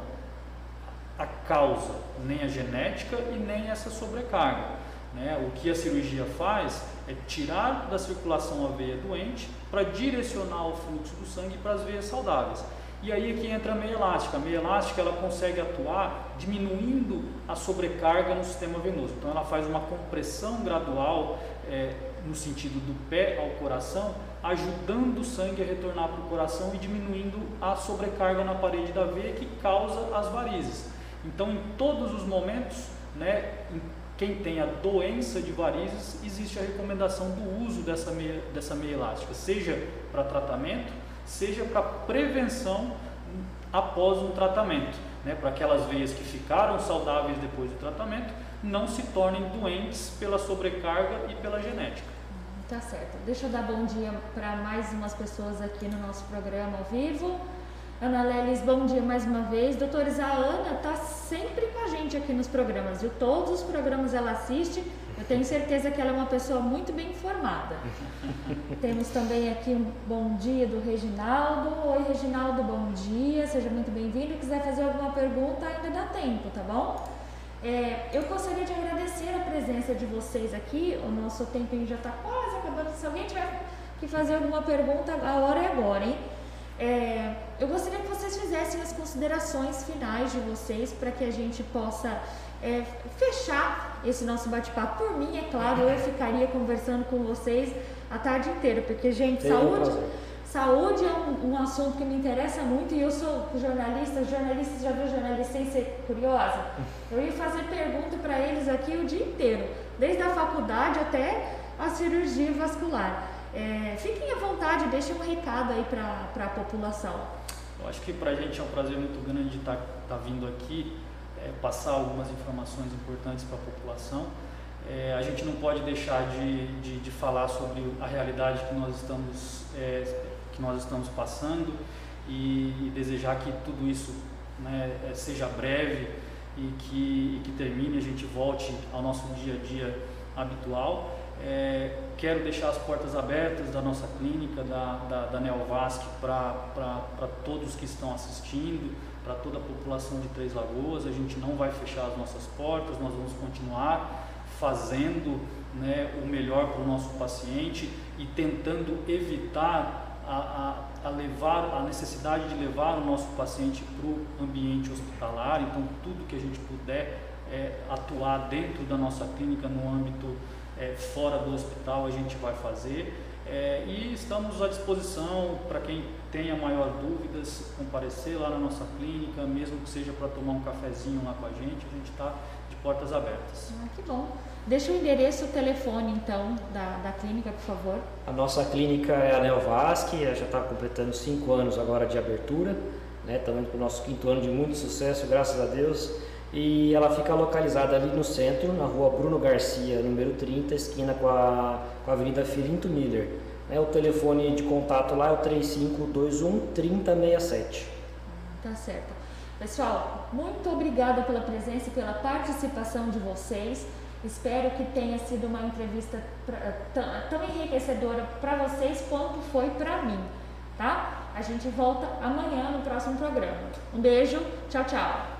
a 1.17 1.25
causa, 1.25 1.93
nem 2.25 2.41
a 2.41 2.47
genética 2.47 3.17
e 3.17 3.37
nem 3.37 3.69
essa 3.69 3.89
sobrecarga. 3.89 4.83
Né? 5.13 5.37
O 5.47 5.51
que 5.51 5.69
a 5.69 5.75
cirurgia 5.75 6.25
faz 6.37 6.83
é 7.07 7.13
tirar 7.27 7.87
da 7.89 7.99
circulação 7.99 8.65
a 8.65 8.69
veia 8.75 8.97
doente 8.97 9.47
para 9.69 9.83
direcionar 9.83 10.67
o 10.67 10.75
fluxo 10.75 11.15
do 11.15 11.25
sangue 11.25 11.57
para 11.57 11.73
as 11.73 11.81
veias 11.83 12.05
saudáveis. 12.05 12.63
E 13.03 13.11
aí 13.11 13.31
é 13.31 13.33
que 13.33 13.47
entra 13.47 13.73
a 13.73 13.75
meia 13.75 13.91
elástica. 13.91 14.37
A 14.37 14.39
meia 14.39 14.57
elástica 14.57 15.01
ela 15.01 15.11
consegue 15.17 15.59
atuar 15.59 16.33
diminuindo 16.39 17.25
a 17.47 17.53
sobrecarga 17.53 18.33
no 18.33 18.43
sistema 18.45 18.79
venoso. 18.79 19.13
Então 19.17 19.29
ela 19.29 19.43
faz 19.43 19.67
uma 19.67 19.81
compressão 19.81 20.63
gradual 20.63 21.37
é, 21.69 21.93
no 22.25 22.33
sentido 22.33 22.79
do 22.79 23.09
pé 23.09 23.37
ao 23.39 23.49
coração 23.59 24.15
ajudando 24.43 25.19
o 25.19 25.23
sangue 25.23 25.61
a 25.61 25.65
retornar 25.65 26.09
para 26.09 26.21
o 26.21 26.29
coração 26.29 26.71
e 26.73 26.77
diminuindo 26.77 27.39
a 27.61 27.75
sobrecarga 27.75 28.43
na 28.43 28.53
parede 28.53 28.91
da 28.91 29.05
veia 29.05 29.33
que 29.33 29.45
causa 29.61 30.15
as 30.15 30.27
varizes. 30.29 30.89
Então, 31.25 31.51
em 31.51 31.61
todos 31.77 32.13
os 32.13 32.27
momentos, 32.27 32.87
né, 33.15 33.53
quem 34.17 34.35
tem 34.35 34.59
a 34.59 34.65
doença 34.65 35.41
de 35.41 35.51
varizes, 35.51 36.21
existe 36.25 36.59
a 36.59 36.61
recomendação 36.61 37.31
do 37.31 37.65
uso 37.65 37.81
dessa 37.81 38.11
meia, 38.11 38.41
dessa 38.53 38.75
meia 38.75 38.95
elástica, 38.95 39.33
seja 39.33 39.87
para 40.11 40.23
tratamento, 40.23 40.91
seja 41.25 41.63
para 41.63 41.81
prevenção 41.81 42.91
após 43.71 44.19
um 44.19 44.31
tratamento, 44.31 44.97
né, 45.23 45.35
para 45.35 45.49
aquelas 45.49 45.85
veias 45.85 46.11
que 46.11 46.23
ficaram 46.23 46.79
saudáveis 46.79 47.37
depois 47.37 47.71
do 47.71 47.77
tratamento 47.79 48.33
não 48.63 48.87
se 48.87 49.03
tornem 49.07 49.43
doentes 49.49 50.15
pela 50.17 50.39
sobrecarga 50.39 51.29
e 51.29 51.35
pela 51.35 51.61
genética. 51.61 52.12
Tá 52.73 52.81
certo. 52.81 53.15
Deixa 53.23 53.45
eu 53.45 53.51
dar 53.51 53.61
bom 53.61 53.85
dia 53.85 54.11
para 54.33 54.55
mais 54.55 54.91
umas 54.93 55.13
pessoas 55.13 55.61
aqui 55.61 55.87
no 55.87 55.99
nosso 55.99 56.23
programa 56.23 56.79
ao 56.79 56.83
vivo. 56.85 57.39
Ana 58.01 58.23
Lelis, 58.23 58.61
bom 58.61 58.87
dia 58.87 58.99
mais 58.99 59.27
uma 59.27 59.41
vez. 59.41 59.75
Doutores, 59.75 60.19
a 60.19 60.25
Ana 60.25 60.77
está 60.77 60.95
sempre 60.95 61.67
com 61.67 61.83
a 61.83 61.87
gente 61.89 62.17
aqui 62.17 62.33
nos 62.33 62.47
programas, 62.47 63.03
viu? 63.03 63.11
Todos 63.19 63.61
os 63.61 63.61
programas 63.61 64.15
ela 64.15 64.31
assiste. 64.31 64.83
Eu 65.15 65.23
tenho 65.25 65.45
certeza 65.45 65.91
que 65.91 66.01
ela 66.01 66.09
é 66.09 66.13
uma 66.13 66.25
pessoa 66.25 66.61
muito 66.61 66.91
bem 66.91 67.11
informada. 67.11 67.75
Temos 68.81 69.07
também 69.09 69.51
aqui 69.51 69.69
um 69.69 69.91
bom 70.07 70.35
dia 70.37 70.65
do 70.65 70.83
Reginaldo. 70.83 71.69
Oi, 71.89 72.05
Reginaldo, 72.07 72.63
bom 72.63 72.91
dia. 72.91 73.45
Seja 73.45 73.69
muito 73.69 73.91
bem-vindo. 73.91 74.33
Quiser 74.39 74.63
fazer 74.63 74.81
alguma 74.81 75.11
pergunta, 75.11 75.63
ainda 75.67 75.91
dá 75.91 76.07
tempo, 76.07 76.49
tá 76.49 76.63
bom? 76.63 77.07
É, 77.63 78.09
eu 78.11 78.23
gostaria 78.23 78.65
de 78.65 78.73
agradecer 78.73 79.29
a 79.33 79.39
presença 79.39 79.95
de 79.95 80.05
vocês 80.05 80.53
aqui. 80.53 80.99
O 81.01 81.09
nosso 81.09 81.45
tempinho 81.45 81.87
já 81.87 81.95
está 81.95 82.11
quase. 82.11 82.52
Se 82.95 83.05
alguém 83.05 83.25
tiver 83.25 83.61
que 83.99 84.07
fazer 84.07 84.35
alguma 84.35 84.61
pergunta, 84.61 85.13
a 85.13 85.35
hora 85.35 85.59
é 85.59 85.67
agora, 85.67 86.03
hein? 86.05 86.17
É, 86.79 87.35
eu 87.59 87.67
gostaria 87.67 87.99
que 87.99 88.07
vocês 88.07 88.37
fizessem 88.37 88.81
as 88.81 88.91
considerações 88.91 89.83
finais 89.83 90.31
de 90.31 90.39
vocês 90.39 90.91
para 90.91 91.11
que 91.11 91.23
a 91.23 91.31
gente 91.31 91.61
possa 91.63 92.19
é, 92.61 92.83
fechar 93.17 94.01
esse 94.03 94.23
nosso 94.23 94.49
bate-papo. 94.49 95.03
Por 95.03 95.17
mim, 95.17 95.37
é 95.37 95.49
claro, 95.51 95.81
eu 95.81 95.99
ficaria 95.99 96.47
conversando 96.47 97.05
com 97.05 97.19
vocês 97.19 97.73
a 98.09 98.17
tarde 98.17 98.49
inteira, 98.49 98.81
porque, 98.81 99.11
gente, 99.11 99.47
saúde. 99.47 99.91
Saúde 100.45 101.03
é 101.03 101.11
um, 101.11 101.51
um, 101.51 101.57
assunto 101.57 101.97
que 101.97 102.05
me 102.05 102.13
interessa 102.13 102.61
muito 102.61 102.93
e 102.93 103.01
eu 103.01 103.09
sou 103.09 103.49
jornalista, 103.59 104.23
jornalista 104.23 104.83
já 104.83 104.91
viu 104.91 105.07
jornalista 105.07 105.51
sem 105.51 105.65
ser 105.65 106.03
curiosa? 106.05 106.63
Eu 107.11 107.25
ia 107.25 107.31
fazer 107.31 107.63
pergunta 107.63 108.17
para 108.21 108.37
eles 108.37 108.69
aqui 108.69 108.95
o 108.95 109.03
dia 109.03 109.25
inteiro, 109.25 109.67
desde 109.97 110.21
a 110.21 110.29
faculdade 110.29 110.99
até 110.99 111.62
a 111.79 111.89
cirurgia 111.89 112.51
vascular. 112.53 113.29
É, 113.53 113.95
fiquem 113.99 114.31
à 114.31 114.35
vontade, 114.35 114.85
deixem 114.87 115.15
um 115.15 115.19
recado 115.19 115.73
aí 115.73 115.85
para 115.89 116.45
a 116.45 116.49
população. 116.49 117.13
Eu 117.79 117.89
acho 117.89 118.01
que 118.01 118.13
para 118.13 118.31
a 118.31 118.35
gente 118.35 118.59
é 118.59 118.63
um 118.63 118.67
prazer 118.67 118.97
muito 118.97 119.23
grande 119.25 119.49
de 119.49 119.57
estar 119.57 119.75
tá, 119.75 119.83
tá 120.09 120.17
vindo 120.17 120.47
aqui, 120.47 120.97
é, 121.37 121.51
passar 121.61 121.91
algumas 121.91 122.29
informações 122.31 122.91
importantes 122.93 123.43
para 123.43 123.57
a 123.57 123.61
população. 123.61 124.27
É, 124.89 125.15
a 125.17 125.21
gente 125.21 125.45
não 125.45 125.53
pode 125.53 125.81
deixar 125.81 126.27
de, 126.29 126.67
de, 126.81 126.99
de, 126.99 127.11
falar 127.11 127.47
sobre 127.47 127.81
a 128.01 128.05
realidade 128.05 128.65
que 128.65 128.73
nós 128.73 128.95
estamos 128.95 129.63
é, 129.77 130.03
que 130.51 130.61
nós 130.61 130.83
estamos 130.83 131.07
passando 131.09 131.73
e, 132.27 132.91
desejar 132.93 133.39
que 133.39 133.51
tudo 133.65 133.89
isso 133.89 134.13
né, 134.59 134.95
é, 135.09 135.13
seja 135.13 135.47
breve 135.47 136.09
e 136.57 136.73
que, 136.79 137.37
e 137.37 137.41
que 137.43 137.51
termine, 137.51 137.97
a 137.97 138.01
gente 138.01 138.25
volte 138.25 138.73
ao 138.91 139.01
nosso 139.01 139.25
dia 139.35 139.55
a 139.55 139.65
dia 139.65 139.99
habitual. 140.35 141.17
É, 141.41 141.97
quero 142.17 142.43
deixar 142.43 142.69
as 142.69 142.77
portas 142.77 143.15
abertas 143.15 143.69
da 143.71 143.81
nossa 143.81 144.07
clínica, 144.17 144.63
da, 144.63 144.95
da, 145.09 145.25
da 145.25 145.39
Neovasc, 145.39 146.01
para 146.21 147.27
todos 147.43 147.75
que 147.75 147.85
estão 147.85 148.13
assistindo, 148.13 148.95
para 149.23 149.33
toda 149.35 149.57
a 149.57 149.61
população 149.61 150.19
de 150.19 150.27
Três 150.29 150.53
Lagoas. 150.53 151.05
A 151.05 151.11
gente 151.11 151.37
não 151.39 151.55
vai 151.55 151.71
fechar 151.71 152.05
as 152.05 152.17
nossas 152.17 152.45
portas, 152.55 152.99
nós 152.99 153.13
vamos 153.13 153.33
continuar 153.33 154.29
fazendo 154.59 155.41
né, 155.73 156.13
o 156.23 156.27
melhor 156.27 156.71
para 156.71 156.81
o 156.81 156.87
nosso 156.87 157.09
paciente 157.17 157.89
e 158.17 158.25
tentando 158.25 159.03
evitar 159.09 160.21
a, 160.25 160.35
a, 161.03 161.07
a, 161.07 161.09
levar 161.09 161.75
a 161.75 161.81
necessidade 161.81 162.47
de 162.47 162.55
levar 162.55 162.97
o 162.97 163.05
nosso 163.05 163.27
paciente 163.35 163.83
para 163.83 164.07
o 164.07 164.25
ambiente 164.41 164.91
hospitalar. 164.91 165.61
Então, 165.61 165.83
tudo 166.03 166.25
que 166.27 166.35
a 166.35 166.39
gente 166.39 166.59
puder 166.59 167.19
é, 167.51 167.79
atuar 167.89 168.49
dentro 168.49 168.83
da 168.83 168.97
nossa 168.97 169.25
clínica 169.37 169.67
no 169.67 169.89
âmbito 169.89 170.35
é, 170.79 170.93
fora 170.95 171.37
do 171.39 171.53
hospital, 171.53 172.05
a 172.05 172.11
gente 172.11 172.35
vai 172.37 172.53
fazer. 172.53 173.13
É, 173.45 173.83
e 173.85 174.13
estamos 174.13 174.61
à 174.61 174.67
disposição 174.67 175.59
para 175.67 175.81
quem 175.81 176.05
tenha 176.31 176.55
maior 176.55 176.89
dúvidas, 177.01 177.71
comparecer 177.77 178.39
lá 178.39 178.49
na 178.49 178.57
nossa 178.57 178.85
clínica, 178.97 179.43
mesmo 179.43 179.77
que 179.81 179.89
seja 179.89 180.13
para 180.13 180.29
tomar 180.29 180.53
um 180.53 180.61
cafezinho 180.61 181.21
lá 181.25 181.33
com 181.33 181.45
a 181.45 181.49
gente, 181.49 181.85
a 181.85 181.95
gente 181.95 182.09
está 182.09 182.33
de 182.69 182.75
portas 182.77 183.11
abertas. 183.11 183.73
Ah, 183.81 183.87
que 183.95 184.01
bom. 184.03 184.29
Deixa 184.65 184.93
o 184.93 184.95
endereço 184.95 185.43
e 185.43 185.47
o 185.49 185.51
telefone, 185.51 186.13
então, 186.13 186.55
da, 186.73 186.97
da 187.03 187.11
clínica, 187.11 187.51
por 187.51 187.75
favor. 187.75 187.99
A 188.25 188.31
nossa 188.31 188.63
clínica 188.63 189.11
é 189.11 189.35
a 189.35 189.41
Neovasc, 189.41 190.13
já 190.17 190.31
está 190.45 190.61
completando 190.61 191.13
cinco 191.13 191.51
anos 191.51 191.77
agora 191.77 192.05
de 192.05 192.17
abertura, 192.17 192.73
né? 193.25 193.37
Estamos 193.37 193.61
indo 193.61 193.69
para 193.69 193.77
o 193.77 193.79
nosso 193.81 194.03
quinto 194.03 194.29
ano 194.29 194.41
de 194.41 194.47
muito 194.47 194.75
sucesso, 194.75 195.27
graças 195.27 195.59
a 195.59 195.65
Deus. 195.65 196.09
E 196.53 196.93
ela 196.93 197.09
fica 197.09 197.33
localizada 197.33 197.95
ali 197.95 198.15
no 198.15 198.23
centro, 198.23 198.71
na 198.73 198.85
rua 198.85 199.09
Bruno 199.09 199.39
Garcia, 199.39 199.99
número 200.01 200.33
30, 200.33 200.75
esquina 200.75 201.15
com 201.15 201.27
a, 201.27 201.81
com 202.05 202.11
a 202.11 202.13
Avenida 202.13 202.45
Filinto 202.45 202.87
Miller. 202.87 203.27
É, 203.71 203.79
o 203.79 203.85
telefone 203.85 204.53
de 204.55 204.61
contato 204.61 205.15
lá 205.15 205.29
é 205.29 205.31
o 205.31 205.37
3521 205.37 206.67
3067. 206.73 207.87
Tá 208.61 208.75
certo. 208.75 209.13
Pessoal, 209.59 210.29
muito 210.31 210.69
obrigada 210.69 211.23
pela 211.23 211.41
presença 211.41 211.87
e 211.87 211.91
pela 211.91 212.13
participação 212.13 213.09
de 213.09 213.17
vocês. 213.17 213.87
Espero 214.23 214.69
que 214.71 214.83
tenha 214.93 215.17
sido 215.17 215.47
uma 215.47 215.61
entrevista 215.63 216.21
tão 217.29 217.43
enriquecedora 217.43 218.25
para 218.39 218.55
vocês 218.57 219.03
quanto 219.09 219.39
foi 219.51 219.69
para 219.71 220.03
mim, 220.03 220.19
tá? 220.77 221.23
A 221.35 221.41
gente 221.41 221.67
volta 221.69 222.07
amanhã 222.21 222.71
no 222.71 222.83
próximo 222.83 223.17
programa. 223.17 223.57
Um 223.93 223.99
beijo, 223.99 224.39
tchau, 224.69 224.83
tchau. 224.85 225.32